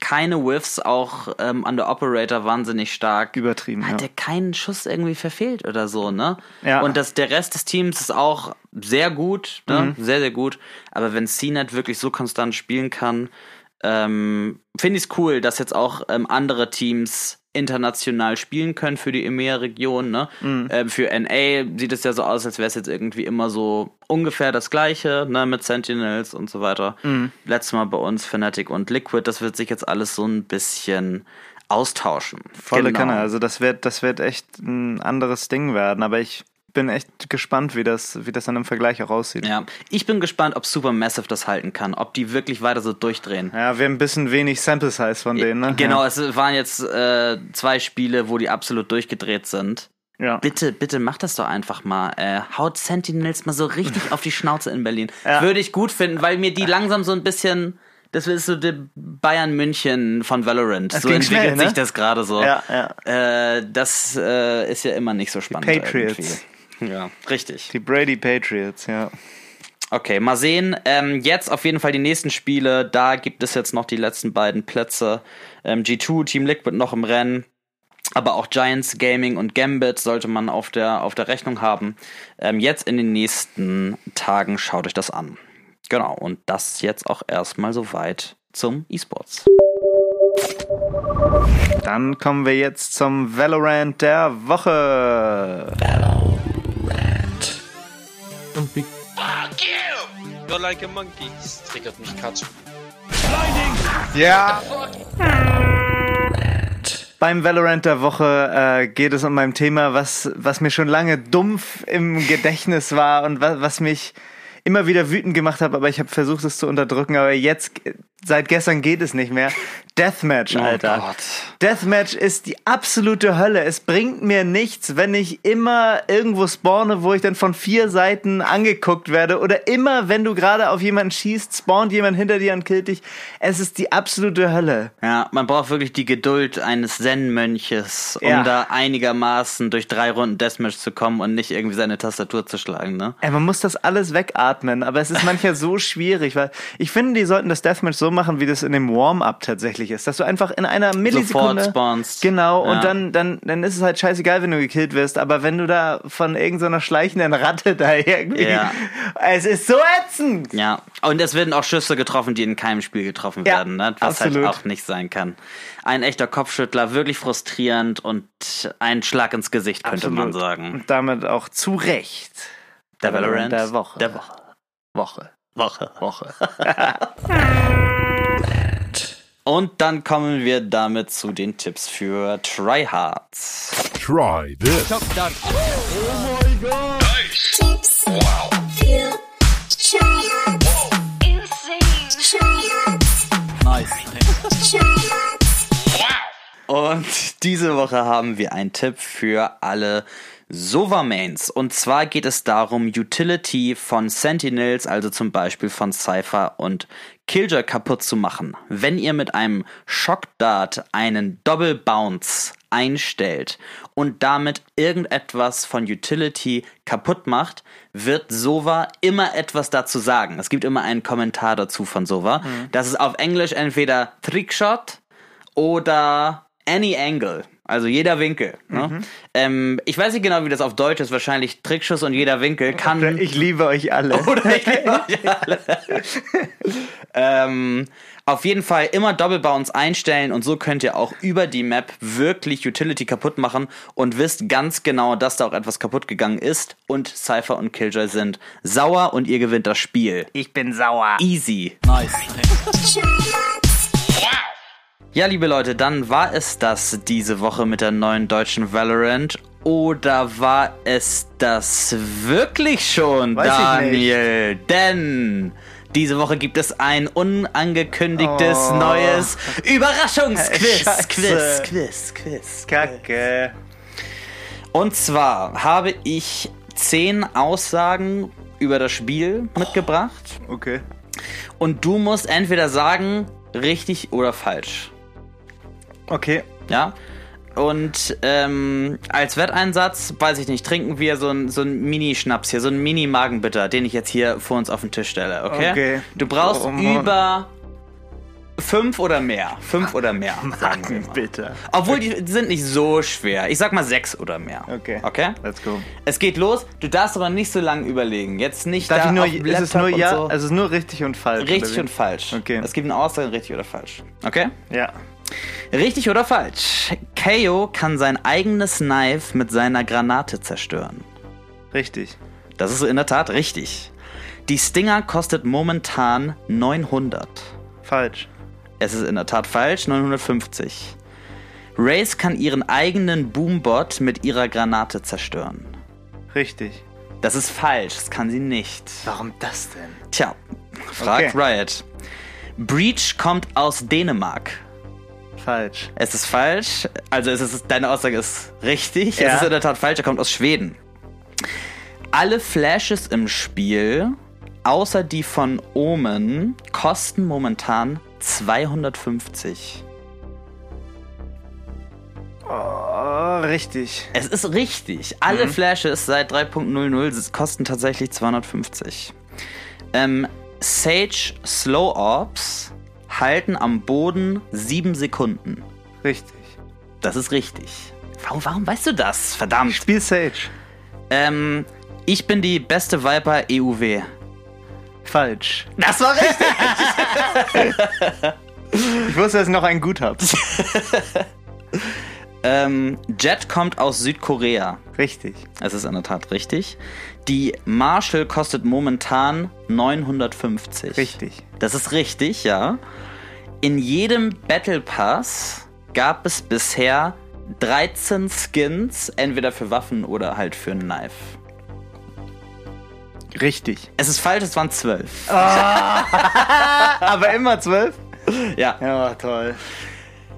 keine 0.00 0.44
Whiffs, 0.44 0.80
auch 0.80 1.28
ähm, 1.38 1.64
an 1.64 1.76
der 1.76 1.88
Operator 1.88 2.44
wahnsinnig 2.44 2.92
stark. 2.92 3.36
Übertrieben. 3.36 3.86
Hat 3.86 4.00
ja. 4.00 4.08
er 4.08 4.14
keinen 4.16 4.54
Schuss 4.54 4.86
irgendwie 4.86 5.14
verfehlt 5.14 5.64
oder 5.68 5.86
so, 5.86 6.10
ne? 6.10 6.36
Ja. 6.62 6.80
Und 6.80 6.96
das, 6.96 7.14
der 7.14 7.30
Rest 7.30 7.54
des 7.54 7.64
Teams 7.64 8.00
ist 8.00 8.12
auch 8.12 8.56
sehr 8.72 9.12
gut, 9.12 9.62
ne? 9.68 9.94
Mhm. 9.96 10.04
Sehr, 10.04 10.18
sehr 10.18 10.32
gut. 10.32 10.58
Aber 10.90 11.14
wenn 11.14 11.28
CNET 11.28 11.72
wirklich 11.74 12.00
so 12.00 12.10
konstant 12.10 12.56
spielen 12.56 12.90
kann, 12.90 13.28
ähm, 13.82 14.60
finde 14.78 14.98
ich 14.98 15.04
es 15.04 15.18
cool, 15.18 15.40
dass 15.40 15.58
jetzt 15.58 15.74
auch 15.74 16.02
ähm, 16.08 16.26
andere 16.28 16.70
Teams 16.70 17.38
international 17.54 18.36
spielen 18.36 18.74
können 18.74 18.96
für 18.96 19.12
die 19.12 19.24
EMEA-Region. 19.24 20.10
Ne? 20.10 20.28
Mhm. 20.40 20.68
Ähm, 20.70 20.88
für 20.88 21.08
NA 21.08 21.78
sieht 21.78 21.92
es 21.92 22.02
ja 22.02 22.12
so 22.12 22.24
aus, 22.24 22.44
als 22.44 22.58
wäre 22.58 22.66
es 22.66 22.74
jetzt 22.74 22.88
irgendwie 22.88 23.24
immer 23.24 23.48
so 23.48 23.96
ungefähr 24.08 24.52
das 24.52 24.70
gleiche, 24.70 25.26
ne, 25.30 25.46
mit 25.46 25.62
Sentinels 25.62 26.34
und 26.34 26.50
so 26.50 26.60
weiter. 26.60 26.96
Mhm. 27.02 27.30
Letztes 27.44 27.72
Mal 27.72 27.84
bei 27.84 27.96
uns 27.96 28.26
Fnatic 28.26 28.70
und 28.70 28.90
Liquid, 28.90 29.22
das 29.26 29.40
wird 29.40 29.56
sich 29.56 29.70
jetzt 29.70 29.88
alles 29.88 30.14
so 30.14 30.26
ein 30.26 30.44
bisschen 30.44 31.24
austauschen. 31.68 32.40
Volle 32.52 32.92
genau. 32.92 32.98
Kanne, 32.98 33.12
also 33.14 33.38
das 33.38 33.60
wird, 33.60 33.84
das 33.84 34.02
wird 34.02 34.20
echt 34.20 34.58
ein 34.58 35.00
anderes 35.00 35.48
Ding 35.48 35.74
werden, 35.74 36.02
aber 36.02 36.20
ich 36.20 36.44
bin 36.74 36.88
echt 36.88 37.30
gespannt, 37.30 37.74
wie 37.74 37.84
das, 37.84 38.26
wie 38.26 38.32
das 38.32 38.44
dann 38.44 38.56
im 38.56 38.64
Vergleich 38.64 39.02
auch 39.02 39.10
aussieht. 39.10 39.46
Ja, 39.46 39.64
ich 39.90 40.04
bin 40.04 40.20
gespannt, 40.20 40.56
ob 40.56 40.66
Supermassive 40.66 41.26
das 41.28 41.46
halten 41.46 41.72
kann, 41.72 41.94
ob 41.94 42.12
die 42.12 42.32
wirklich 42.32 42.60
weiter 42.60 42.82
so 42.82 42.92
durchdrehen. 42.92 43.50
Ja, 43.54 43.78
wir 43.78 43.86
haben 43.86 43.94
ein 43.94 43.98
bisschen 43.98 44.30
wenig 44.30 44.60
Sample 44.60 44.90
Size 44.90 45.14
von 45.14 45.36
denen, 45.36 45.60
ne? 45.60 45.74
Genau, 45.76 46.00
ja. 46.00 46.08
es 46.08 46.36
waren 46.36 46.54
jetzt 46.54 46.80
äh, 46.80 47.38
zwei 47.52 47.78
Spiele, 47.78 48.28
wo 48.28 48.36
die 48.36 48.50
absolut 48.50 48.92
durchgedreht 48.92 49.46
sind. 49.46 49.88
Ja. 50.18 50.36
Bitte, 50.36 50.72
bitte 50.72 51.00
mach 51.00 51.18
das 51.18 51.34
doch 51.34 51.46
einfach 51.46 51.84
mal. 51.84 52.12
Äh, 52.16 52.40
haut 52.56 52.78
Sentinels 52.78 53.46
mal 53.46 53.52
so 53.52 53.66
richtig 53.66 54.02
auf 54.12 54.22
die 54.22 54.30
Schnauze 54.30 54.70
in 54.70 54.84
Berlin. 54.84 55.10
Ja. 55.24 55.42
Würde 55.42 55.60
ich 55.60 55.72
gut 55.72 55.90
finden, 55.90 56.22
weil 56.22 56.38
mir 56.38 56.52
die 56.52 56.66
langsam 56.66 57.04
so 57.04 57.12
ein 57.12 57.22
bisschen. 57.22 57.78
Das 58.12 58.28
ist 58.28 58.46
so 58.46 58.54
der 58.54 58.76
Bayern 58.94 59.56
München 59.56 60.22
von 60.22 60.46
Valorant. 60.46 60.94
Das 60.94 61.02
so 61.02 61.08
entwickelt 61.08 61.42
schnell, 61.42 61.56
ne? 61.56 61.64
sich 61.64 61.72
das 61.72 61.92
gerade 61.94 62.22
so. 62.22 62.40
Ja, 62.42 62.62
ja. 62.68 63.56
Äh, 63.56 63.66
das 63.68 64.16
äh, 64.16 64.70
ist 64.70 64.84
ja 64.84 64.94
immer 64.94 65.14
nicht 65.14 65.32
so 65.32 65.40
spannend. 65.40 65.68
Die 65.68 65.80
Patriots. 65.80 66.18
Irgendwie. 66.18 66.53
Ja, 66.80 67.10
richtig. 67.28 67.68
Die 67.72 67.78
Brady 67.78 68.16
Patriots, 68.16 68.86
ja. 68.86 69.10
Okay, 69.90 70.18
mal 70.18 70.36
sehen. 70.36 70.76
Ähm, 70.84 71.20
jetzt 71.20 71.52
auf 71.52 71.64
jeden 71.64 71.78
Fall 71.78 71.92
die 71.92 71.98
nächsten 71.98 72.30
Spiele. 72.30 72.84
Da 72.84 73.16
gibt 73.16 73.42
es 73.42 73.54
jetzt 73.54 73.72
noch 73.72 73.84
die 73.84 73.96
letzten 73.96 74.32
beiden 74.32 74.64
Plätze. 74.64 75.22
Ähm, 75.62 75.82
G2, 75.82 76.24
Team 76.24 76.46
Liquid 76.46 76.76
noch 76.76 76.92
im 76.92 77.04
Rennen. 77.04 77.44
Aber 78.12 78.34
auch 78.34 78.50
Giants 78.50 78.98
Gaming 78.98 79.36
und 79.36 79.54
Gambit 79.54 79.98
sollte 79.98 80.28
man 80.28 80.48
auf 80.48 80.70
der, 80.70 81.02
auf 81.02 81.14
der 81.14 81.28
Rechnung 81.28 81.60
haben. 81.60 81.96
Ähm, 82.38 82.60
jetzt 82.60 82.88
in 82.88 82.96
den 82.96 83.12
nächsten 83.12 83.96
Tagen 84.14 84.58
schaut 84.58 84.86
euch 84.86 84.94
das 84.94 85.10
an. 85.10 85.38
Genau, 85.88 86.14
und 86.14 86.38
das 86.46 86.80
jetzt 86.80 87.06
auch 87.08 87.22
erstmal 87.28 87.72
soweit 87.72 88.36
zum 88.52 88.86
E-Sports. 88.88 89.44
Dann 91.84 92.18
kommen 92.18 92.46
wir 92.46 92.56
jetzt 92.56 92.94
zum 92.94 93.36
Valorant 93.36 94.00
der 94.02 94.32
Woche. 94.46 95.72
Valorant. 95.78 96.33
Fuck 98.66 99.60
you! 99.60 100.48
You're 100.48 100.60
like 100.60 100.82
a 100.84 100.88
monkey. 100.88 101.30
Das 101.42 101.62
triggert 101.64 101.98
mich 101.98 102.16
Katsch. 102.16 102.42
Blinding! 103.08 103.74
Ja. 104.14 104.62
Beim 107.18 107.44
Valorant 107.44 107.84
der 107.84 108.00
Woche 108.00 108.50
äh, 108.54 108.88
geht 108.88 109.12
es 109.12 109.24
um 109.24 109.34
mein 109.34 109.54
Thema, 109.54 109.94
was, 109.94 110.30
was 110.34 110.60
mir 110.60 110.70
schon 110.70 110.88
lange 110.88 111.18
dumpf 111.18 111.84
im 111.86 112.26
Gedächtnis 112.26 112.92
war 112.92 113.24
und 113.24 113.40
was, 113.40 113.60
was 113.60 113.80
mich 113.80 114.14
immer 114.64 114.86
wieder 114.86 115.10
wütend 115.10 115.34
gemacht 115.34 115.60
hat, 115.60 115.74
aber 115.74 115.88
ich 115.88 115.98
habe 115.98 116.08
versucht, 116.08 116.44
es 116.44 116.58
zu 116.58 116.66
unterdrücken. 116.66 117.16
Aber 117.16 117.32
jetzt, 117.32 117.72
seit 118.26 118.48
gestern 118.48 118.82
geht 118.82 119.02
es 119.02 119.14
nicht 119.14 119.32
mehr. 119.32 119.50
Deathmatch, 119.96 120.56
oh 120.56 120.60
Alter. 120.60 120.98
Oh 120.98 121.06
Gott. 121.06 121.16
Deathmatch 121.62 122.14
ist 122.14 122.46
die 122.46 122.56
absolute 122.66 123.38
Hölle. 123.38 123.62
Es 123.62 123.78
bringt 123.78 124.22
mir 124.22 124.42
nichts, 124.42 124.96
wenn 124.96 125.14
ich 125.14 125.44
immer 125.44 126.00
irgendwo 126.08 126.48
spawne, 126.48 127.04
wo 127.04 127.14
ich 127.14 127.22
dann 127.22 127.36
von 127.36 127.54
vier 127.54 127.88
Seiten 127.88 128.42
angeguckt 128.42 129.12
werde. 129.12 129.38
Oder 129.38 129.68
immer, 129.68 130.08
wenn 130.08 130.24
du 130.24 130.34
gerade 130.34 130.70
auf 130.70 130.82
jemanden 130.82 131.12
schießt, 131.12 131.56
spawnt 131.56 131.92
jemand 131.92 132.16
hinter 132.16 132.40
dir 132.40 132.54
und 132.54 132.64
killt 132.64 132.88
dich. 132.88 133.02
Es 133.38 133.60
ist 133.60 133.78
die 133.78 133.92
absolute 133.92 134.52
Hölle. 134.52 134.90
Ja, 135.00 135.28
man 135.30 135.46
braucht 135.46 135.70
wirklich 135.70 135.92
die 135.92 136.04
Geduld 136.04 136.58
eines 136.58 136.98
Zen-Mönches, 136.98 138.18
um 138.20 138.28
ja. 138.28 138.42
da 138.42 138.66
einigermaßen 138.70 139.70
durch 139.70 139.86
drei 139.86 140.10
Runden 140.10 140.38
Deathmatch 140.38 140.76
zu 140.76 140.90
kommen 140.90 141.20
und 141.20 141.36
nicht 141.36 141.52
irgendwie 141.52 141.76
seine 141.76 141.98
Tastatur 141.98 142.46
zu 142.46 142.58
schlagen, 142.58 142.96
ne? 142.96 143.14
Ey, 143.20 143.30
man 143.30 143.44
muss 143.44 143.60
das 143.60 143.76
alles 143.76 144.12
wegatmen, 144.12 144.82
aber 144.82 145.00
es 145.00 145.12
ist 145.12 145.22
manchmal 145.22 145.54
so 145.54 145.78
schwierig, 145.78 146.34
weil 146.34 146.50
ich 146.78 146.90
finde, 146.90 147.20
die 147.20 147.26
sollten 147.26 147.48
das 147.48 147.62
Deathmatch 147.62 147.96
so 147.96 148.10
machen, 148.14 148.40
wie 148.40 148.46
das 148.46 148.62
in 148.62 148.72
dem 148.72 148.88
Warm-up 148.94 149.40
tatsächlich 149.40 149.90
ist. 149.90 150.06
Dass 150.06 150.16
du 150.16 150.24
einfach 150.24 150.50
in 150.52 150.64
einer 150.64 150.96
Millisekunde. 150.96 151.62
Sofort 151.64 151.64
spawnst. 151.76 152.22
Genau, 152.22 152.64
Ja. 152.64 152.72
und 152.72 152.84
dann, 152.84 153.12
dann, 153.12 153.38
dann 153.42 153.62
ist 153.64 153.76
es 153.76 153.82
halt 153.82 153.98
scheißegal, 153.98 154.40
wenn 154.42 154.50
du 154.52 154.58
gekillt 154.58 154.94
wirst. 154.94 155.18
Aber 155.18 155.42
wenn 155.42 155.58
du 155.58 155.66
da 155.66 156.00
von 156.06 156.36
irgendeiner 156.36 156.80
schleichenden 156.80 157.34
Ratte 157.34 157.76
da 157.76 157.94
irgendwie. 157.94 158.44
Ja. 158.48 158.70
Es 159.20 159.44
ist 159.44 159.66
so 159.66 159.74
ätzend. 160.00 160.52
Ja, 160.52 160.80
und 161.02 161.20
es 161.20 161.34
werden 161.34 161.52
auch 161.52 161.64
Schüsse 161.64 161.96
getroffen, 161.96 162.34
die 162.34 162.42
in 162.44 162.56
keinem 162.56 162.80
Spiel 162.82 163.04
getroffen 163.04 163.44
Ja, 163.44 163.56
werden, 163.58 163.76
ne? 163.76 163.94
was 163.98 164.22
absolut. 164.22 164.46
halt 164.46 164.56
auch 164.56 164.64
nicht 164.64 164.84
sein 164.84 165.10
kann. 165.10 165.36
Ein 165.82 166.02
echter 166.02 166.26
Kopfschüttler, 166.26 166.92
wirklich 166.92 167.18
frustrierend 167.18 168.00
und 168.00 168.24
ein 168.78 169.02
Schlag 169.02 169.34
ins 169.34 169.50
Gesicht, 169.50 169.84
könnte 169.84 170.08
man 170.10 170.28
Absolut. 170.28 170.40
sagen. 170.40 170.72
Und 170.72 170.90
damit 170.90 171.24
auch 171.26 171.48
zu 171.48 171.74
Recht. 171.74 172.32
Der 173.02 173.12
Valorant 173.12 173.52
der 173.52 173.72
Woche. 173.72 173.98
Der 173.98 174.14
Woche. 174.14 174.32
Woche. 174.94 175.30
Woche. 175.56 175.90
Woche. 176.00 176.34
Und 179.46 179.72
dann 179.82 180.04
kommen 180.04 180.42
wir 180.42 180.62
damit 180.62 181.10
zu 181.10 181.30
den 181.30 181.58
Tipps 181.58 181.86
für 181.86 182.40
Tryhards. 182.40 183.72
Try 184.02 184.56
this. 184.58 184.88
Tips. 187.52 188.04
Wow. 188.06 188.50
Für 188.74 189.12
Tryhards. 189.68 190.88
Insane. 191.26 191.78
Tryhards. 192.08 193.28
Nice. 193.64 193.90
Tryhards. 194.70 195.44
Und 196.66 197.42
diese 197.42 197.76
Woche 197.76 198.02
haben 198.06 198.38
wir 198.38 198.54
einen 198.54 198.72
Tipp 198.72 198.98
für 198.98 199.62
alle 199.62 200.06
Sova-Mains. 200.48 201.50
Und 201.50 201.72
zwar 201.72 202.06
geht 202.06 202.26
es 202.26 202.44
darum, 202.44 202.86
Utility 202.86 203.74
von 203.74 204.08
Sentinels, 204.08 204.86
also 204.86 205.10
zum 205.10 205.32
Beispiel 205.32 205.70
von 205.70 205.92
Cypher 205.92 206.54
und 206.58 206.86
Killjoy 207.26 207.62
kaputt 207.62 208.02
zu 208.02 208.16
machen. 208.16 208.56
Wenn 208.68 208.98
ihr 208.98 209.12
mit 209.12 209.34
einem 209.34 209.64
Shockdart 209.86 210.84
einen 210.92 211.40
Double 211.44 211.74
Bounce 211.74 212.52
einstellt 212.70 213.58
und 213.94 214.22
damit 214.22 214.62
irgendetwas 214.76 215.64
von 215.64 215.84
Utility 215.84 216.64
kaputt 216.84 217.26
macht, 217.26 217.62
wird 217.92 218.26
Sova 218.30 218.88
immer 219.00 219.34
etwas 219.36 219.70
dazu 219.70 219.98
sagen. 219.98 220.38
Es 220.38 220.50
gibt 220.50 220.64
immer 220.64 220.82
einen 220.82 221.02
Kommentar 221.02 221.56
dazu 221.56 221.84
von 221.84 222.04
Sova. 222.04 222.42
Das 222.72 222.88
ist 222.88 222.98
auf 222.98 223.14
Englisch 223.18 223.52
entweder 223.52 224.12
Trickshot 224.22 224.98
oder 225.54 226.46
Any 226.66 226.96
Angle. 226.96 227.44
Also 227.64 227.86
jeder 227.86 228.18
Winkel. 228.18 228.58
Ne? 228.68 229.00
Ähm, 229.32 229.80
ich 229.84 229.96
weiß 229.96 230.12
nicht 230.12 230.22
genau, 230.22 230.44
wie 230.44 230.50
das 230.50 230.60
auf 230.60 230.76
Deutsch 230.76 231.00
ist. 231.00 231.10
Wahrscheinlich 231.10 231.62
Trickschuss 231.62 232.02
und 232.02 232.12
jeder 232.12 232.40
Winkel 232.40 232.74
kann. 232.74 233.18
Ich 233.18 233.34
liebe 233.34 233.66
euch 233.66 233.92
alle. 233.92 234.18
Oder 234.26 234.56
ich 234.56 234.66
liebe 234.66 234.90
euch 234.90 235.28
alle. 235.28 235.58
ähm, 237.14 237.86
auf 238.26 238.44
jeden 238.46 238.62
Fall 238.62 238.88
immer 238.92 239.12
Double 239.12 239.38
Bounce 239.38 239.74
einstellen 239.74 240.32
und 240.32 240.44
so 240.44 240.56
könnt 240.56 240.82
ihr 240.82 240.96
auch 240.96 241.12
über 241.20 241.46
die 241.46 241.62
Map 241.62 241.92
wirklich 242.00 242.66
Utility 242.66 243.04
kaputt 243.04 243.36
machen 243.36 243.68
und 243.94 244.16
wisst 244.16 244.48
ganz 244.48 244.82
genau, 244.82 245.14
dass 245.14 245.36
da 245.36 245.46
auch 245.46 245.52
etwas 245.52 245.78
kaputt 245.78 246.08
gegangen 246.08 246.38
ist 246.38 246.76
und 246.86 247.08
Cypher 247.08 247.58
und 247.58 247.72
Killjoy 247.72 248.08
sind 248.08 248.38
sauer 248.62 249.12
und 249.12 249.28
ihr 249.28 249.38
gewinnt 249.38 249.66
das 249.66 249.76
Spiel. 249.76 250.26
Ich 250.32 250.54
bin 250.54 250.72
sauer. 250.72 251.18
Easy. 251.20 251.76
Tryhards. 251.82 253.60
Ja, 255.14 255.26
liebe 255.26 255.46
Leute, 255.46 255.76
dann 255.76 256.08
war 256.08 256.34
es 256.34 256.58
das 256.58 256.98
diese 257.06 257.38
Woche 257.38 257.66
mit 257.66 257.80
der 257.80 257.92
neuen 257.92 258.26
deutschen 258.26 258.72
Valorant. 258.72 259.38
Oder 259.62 260.38
war 260.38 260.74
es 260.84 261.28
das 261.38 261.94
wirklich 261.98 262.92
schon, 262.92 263.36
Weiß 263.36 263.46
ich 263.46 263.52
Daniel? 263.64 264.56
Denn 264.68 265.52
diese 265.94 266.18
Woche 266.18 266.36
gibt 266.36 266.58
es 266.58 266.78
ein 266.80 267.06
unangekündigtes 267.06 268.58
Oh. 268.72 268.74
neues 268.74 269.38
Überraschungsquiz. 269.62 270.80
Scheiße. 270.82 271.08
Quiz, 271.08 271.62
Quiz, 271.62 272.14
Quiz. 272.14 272.66
Kacke. 272.66 273.52
Und 274.72 274.96
zwar 274.96 275.62
habe 275.62 275.94
ich 276.02 276.50
zehn 276.74 277.22
Aussagen 277.36 278.32
über 278.58 278.80
das 278.80 278.90
Spiel 278.90 279.48
mitgebracht. 279.56 280.40
Okay. 280.48 280.80
Und 281.58 281.84
du 281.84 281.98
musst 281.98 282.28
entweder 282.28 282.68
sagen, 282.68 283.26
richtig 283.54 284.12
oder 284.12 284.32
falsch. 284.32 284.90
Okay. 286.08 286.42
Ja. 286.68 286.94
Und 287.54 288.16
ähm, 288.22 288.98
als 289.10 289.36
Wetteinsatz, 289.36 290.14
weiß 290.18 290.38
ich 290.38 290.48
nicht, 290.48 290.66
trinken 290.66 290.98
wir 290.98 291.16
so 291.16 291.28
ein, 291.28 291.48
so 291.48 291.62
ein 291.62 291.82
Mini-Schnaps 291.82 292.50
hier, 292.50 292.60
so 292.60 292.68
ein 292.68 292.82
Mini-Magenbitter, 292.82 293.68
den 293.68 293.84
ich 293.84 293.92
jetzt 293.92 294.08
hier 294.08 294.40
vor 294.40 294.58
uns 294.58 294.70
auf 294.70 294.80
den 294.80 294.90
Tisch 294.90 295.08
stelle, 295.08 295.44
okay? 295.44 295.70
Okay. 295.70 296.00
Du 296.16 296.26
brauchst 296.26 296.64
Oh, 296.64 296.70
über 296.70 297.46
fünf 298.58 298.98
oder 298.98 299.20
mehr. 299.20 299.52
Fünf 299.60 299.94
oder 299.94 300.12
mehr. 300.12 300.34
Bitte. 301.12 301.54
Obwohl, 301.70 302.00
die 302.00 302.24
sind 302.30 302.48
nicht 302.48 302.64
so 302.64 303.02
schwer. 303.02 303.50
Ich 303.50 303.58
sag 303.58 303.72
mal 303.72 303.84
sechs 303.84 304.18
oder 304.18 304.40
mehr. 304.40 304.64
Okay. 304.68 305.00
Okay? 305.02 305.34
Let's 305.44 305.62
go. 305.62 305.80
Es 306.04 306.18
geht 306.18 306.36
los. 306.36 306.66
Du 306.80 306.88
darfst 306.88 307.16
aber 307.16 307.30
nicht 307.30 307.52
so 307.52 307.60
lange 307.60 307.86
überlegen. 307.86 308.40
Jetzt 308.40 308.66
nicht 308.66 308.90
Darf 308.90 309.02
da 309.02 309.08
ich 309.10 309.14
nur, 309.14 309.24
auf 309.24 309.32
ist 309.32 309.60
es 309.60 309.74
nur 309.74 309.88
ja, 309.90 310.10
so. 310.10 310.22
also 310.24 310.36
es 310.36 310.44
ist 310.44 310.50
nur 310.50 310.70
richtig 310.72 311.04
und 311.04 311.16
falsch. 311.16 311.48
Richtig 311.48 311.78
und 311.78 311.90
falsch. 311.90 312.32
Okay. 312.32 312.60
Es 312.64 312.72
gibt 312.72 312.84
eine 312.86 312.96
Aussage 312.96 313.30
richtig 313.30 313.54
oder 313.54 313.64
falsch. 313.64 314.02
Okay? 314.24 314.48
Ja. 314.70 314.92
Richtig 315.72 316.08
oder 316.08 316.24
falsch? 316.24 316.92
KO 317.16 317.68
kann 317.72 317.98
sein 317.98 318.24
eigenes 318.24 318.78
Knife 318.78 319.36
mit 319.36 319.50
seiner 319.50 319.84
Granate 319.84 320.40
zerstören. 320.40 321.02
Richtig. 321.72 322.16
Das 322.56 322.70
ist 322.72 322.82
in 322.82 322.96
der 322.96 323.06
Tat 323.06 323.30
richtig. 323.30 323.90
Die 324.48 324.58
Stinger 324.58 325.02
kostet 325.02 325.44
momentan 325.44 326.36
900. 326.48 327.28
Falsch. 327.82 328.28
Es 328.78 328.94
ist 328.94 329.08
in 329.08 329.14
der 329.14 329.26
Tat 329.26 329.46
falsch, 329.46 329.88
950. 329.88 330.96
Race 331.76 332.18
kann 332.18 332.36
ihren 332.36 332.62
eigenen 332.68 333.30
Boombot 333.30 334.00
mit 334.00 334.24
ihrer 334.24 334.48
Granate 334.48 335.02
zerstören. 335.02 335.64
Richtig. 336.34 336.84
Das 337.20 337.34
ist 337.34 337.50
falsch, 337.50 337.94
das 337.94 338.10
kann 338.10 338.30
sie 338.30 338.38
nicht. 338.38 338.90
Warum 339.04 339.32
das 339.40 339.70
denn? 339.70 340.10
Tja, 340.10 340.34
fragt 340.92 341.34
Okay. 341.34 341.56
Riot. 341.58 341.84
Breach 342.58 343.16
kommt 343.18 343.48
aus 343.54 343.88
Dänemark. 343.88 344.50
Falsch. 345.44 345.90
Es 345.94 346.14
ist 346.14 346.24
falsch. 346.24 346.88
Also 347.10 347.30
es 347.30 347.40
ist, 347.40 347.66
deine 347.68 347.90
Aussage 347.90 348.16
ist 348.16 348.52
richtig. 348.62 349.18
Ja. 349.18 349.28
Es 349.28 349.34
ist 349.36 349.42
in 349.42 349.50
der 349.50 349.60
Tat 349.60 349.76
falsch. 349.76 349.98
Er 349.98 350.04
kommt 350.04 350.18
aus 350.18 350.30
Schweden. 350.30 350.76
Alle 352.10 352.40
Flashes 352.40 353.08
im 353.08 353.28
Spiel, 353.28 354.12
außer 354.62 355.04
die 355.04 355.22
von 355.22 355.60
Omen, 355.74 356.56
kosten 356.72 357.26
momentan 357.26 358.00
250. 358.20 359.84
Oh, 362.48 363.40
richtig. 363.40 364.08
Es 364.12 364.26
ist 364.26 364.52
richtig. 364.52 365.16
Alle 365.20 365.48
Flashes 365.48 366.06
seit 366.06 366.32
3.00 366.32 367.32
kosten 367.32 367.64
tatsächlich 367.64 368.10
250. 368.10 369.12
Ähm, 369.92 370.26
Sage 370.60 371.34
Slow 371.44 371.94
Orbs 371.94 372.73
halten 373.20 373.56
am 373.56 373.80
Boden 373.80 374.40
7 374.52 374.94
Sekunden. 374.94 375.62
Richtig. 376.02 376.34
Das 377.00 377.16
ist 377.16 377.32
richtig. 377.32 377.92
Warum, 378.22 378.44
warum 378.44 378.66
weißt 378.66 378.86
du 378.86 378.94
das? 378.94 379.34
Verdammt. 379.34 379.72
Spiel 379.72 380.00
Sage. 380.00 380.32
Ähm, 381.10 381.64
ich 382.06 382.26
bin 382.26 382.42
die 382.42 382.58
beste 382.58 383.04
Viper 383.04 383.44
EUW. 383.50 384.02
Falsch. 385.04 385.66
Das 385.76 386.00
war 386.00 386.14
richtig. 386.14 386.46
Ich 388.74 389.16
wusste, 389.16 389.38
dass 389.38 389.46
ich 389.46 389.52
noch 389.52 389.62
einen 389.62 389.80
gut 389.80 390.00
habe. 390.00 390.18
ähm, 392.42 392.98
Jet 393.20 393.48
kommt 393.48 393.78
aus 393.78 394.00
Südkorea. 394.00 394.78
Richtig. 394.98 395.34
Es 395.60 395.74
ist 395.74 395.84
in 395.84 395.92
der 395.92 396.02
Tat 396.02 396.30
richtig. 396.30 396.78
Die 397.28 397.56
Marshall 397.64 398.26
kostet 398.26 398.64
momentan 398.64 399.50
950. 399.68 400.96
Richtig. 400.96 401.42
Das 401.58 401.74
ist 401.74 401.92
richtig, 401.92 402.44
ja. 402.44 402.78
In 403.60 403.78
jedem 403.78 404.30
Battle 404.46 404.80
Pass 404.80 405.66
gab 405.94 406.26
es 406.26 406.42
bisher 406.42 407.14
13 407.60 408.30
Skins, 408.30 409.08
entweder 409.10 409.52
für 409.52 409.70
Waffen 409.70 410.04
oder 410.04 410.36
halt 410.36 410.54
für 410.54 410.72
ein 410.72 410.80
Knife. 410.80 411.14
Richtig. 413.40 413.90
Es 413.96 414.08
ist 414.08 414.20
falsch, 414.20 414.44
es 414.44 414.54
waren 414.54 414.70
12. 414.70 415.30
Aber 417.00 417.34
immer 417.34 417.58
zwölf? 417.60 417.94
Ja. 418.56 418.76
Ja, 418.80 419.14
toll. 419.14 419.54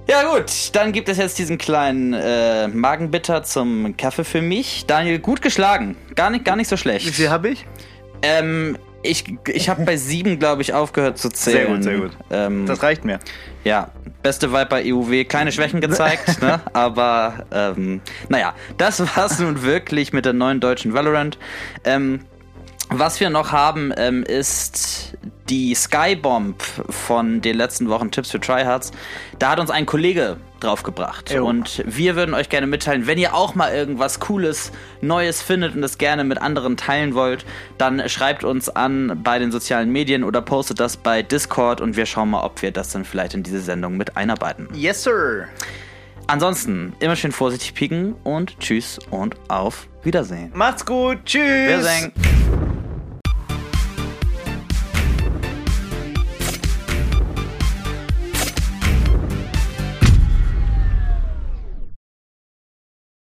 Ja 0.08 0.22
gut, 0.32 0.74
dann 0.74 0.92
gibt 0.92 1.08
es 1.08 1.18
jetzt 1.18 1.38
diesen 1.38 1.58
kleinen 1.58 2.12
äh, 2.12 2.68
Magenbitter 2.68 3.42
zum 3.42 3.96
Kaffee 3.96 4.22
für 4.24 4.40
mich. 4.40 4.84
Daniel, 4.86 5.18
gut 5.18 5.42
geschlagen. 5.42 5.96
Gar 6.14 6.30
nicht, 6.30 6.44
gar 6.44 6.54
nicht 6.56 6.68
so 6.68 6.76
schlecht. 6.76 7.06
Wie 7.06 7.10
viel 7.12 7.28
habe 7.30 7.48
ich? 7.48 7.66
Ähm, 8.22 8.78
ich 9.02 9.24
ich 9.48 9.68
habe 9.68 9.84
bei 9.84 9.96
sieben, 9.96 10.38
glaube 10.38 10.62
ich, 10.62 10.72
aufgehört 10.72 11.18
zu 11.18 11.28
zählen. 11.28 11.56
Sehr 11.56 11.66
gut, 11.66 11.82
sehr 11.82 11.98
gut. 11.98 12.10
Ähm, 12.30 12.66
Das 12.66 12.82
reicht 12.82 13.04
mir. 13.04 13.18
ja, 13.64 13.90
beste 14.22 14.52
Viper 14.52 14.76
EUW, 14.84 15.24
kleine 15.24 15.50
Schwächen 15.52 15.80
gezeigt, 15.80 16.40
ne? 16.42 16.60
aber 16.72 17.44
ähm, 17.52 18.00
naja, 18.28 18.54
das 18.78 19.00
war's 19.16 19.38
nun 19.40 19.62
wirklich 19.62 20.12
mit 20.12 20.24
der 20.24 20.32
neuen 20.32 20.60
deutschen 20.60 20.94
Valorant. 20.94 21.36
Ähm, 21.84 22.20
was 22.90 23.18
wir 23.18 23.30
noch 23.30 23.50
haben, 23.50 23.92
ähm, 23.96 24.22
ist 24.22 25.16
die 25.48 25.74
Skybomb 25.74 26.62
von 26.90 27.40
den 27.40 27.56
letzten 27.56 27.88
Wochen 27.88 28.10
Tipps 28.10 28.30
für 28.30 28.40
Tryhards, 28.40 28.92
da 29.38 29.50
hat 29.50 29.60
uns 29.60 29.70
ein 29.70 29.86
Kollege 29.86 30.36
draufgebracht. 30.60 31.30
Jo. 31.30 31.46
Und 31.46 31.84
wir 31.86 32.16
würden 32.16 32.34
euch 32.34 32.48
gerne 32.48 32.66
mitteilen, 32.66 33.06
wenn 33.06 33.18
ihr 33.18 33.34
auch 33.34 33.54
mal 33.54 33.72
irgendwas 33.72 34.20
Cooles, 34.20 34.72
Neues 35.00 35.42
findet 35.42 35.74
und 35.74 35.82
es 35.82 35.98
gerne 35.98 36.24
mit 36.24 36.40
anderen 36.40 36.76
teilen 36.76 37.14
wollt, 37.14 37.44
dann 37.78 38.08
schreibt 38.08 38.44
uns 38.44 38.68
an 38.68 39.20
bei 39.22 39.38
den 39.38 39.52
sozialen 39.52 39.90
Medien 39.90 40.24
oder 40.24 40.42
postet 40.42 40.80
das 40.80 40.96
bei 40.96 41.22
Discord 41.22 41.80
und 41.80 41.96
wir 41.96 42.06
schauen 42.06 42.30
mal, 42.30 42.42
ob 42.42 42.62
wir 42.62 42.70
das 42.70 42.90
dann 42.92 43.04
vielleicht 43.04 43.34
in 43.34 43.42
diese 43.42 43.60
Sendung 43.60 43.96
mit 43.96 44.16
einarbeiten. 44.16 44.68
Yes, 44.74 45.02
sir. 45.02 45.48
Ansonsten 46.26 46.94
immer 46.98 47.14
schön 47.14 47.30
vorsichtig 47.32 47.74
pieken 47.74 48.14
und 48.24 48.58
tschüss 48.58 48.98
und 49.10 49.36
auf 49.48 49.86
Wiedersehen. 50.02 50.50
Macht's 50.54 50.84
gut. 50.84 51.18
Tschüss. 51.24 51.68
Wiedersehen. 51.68 52.12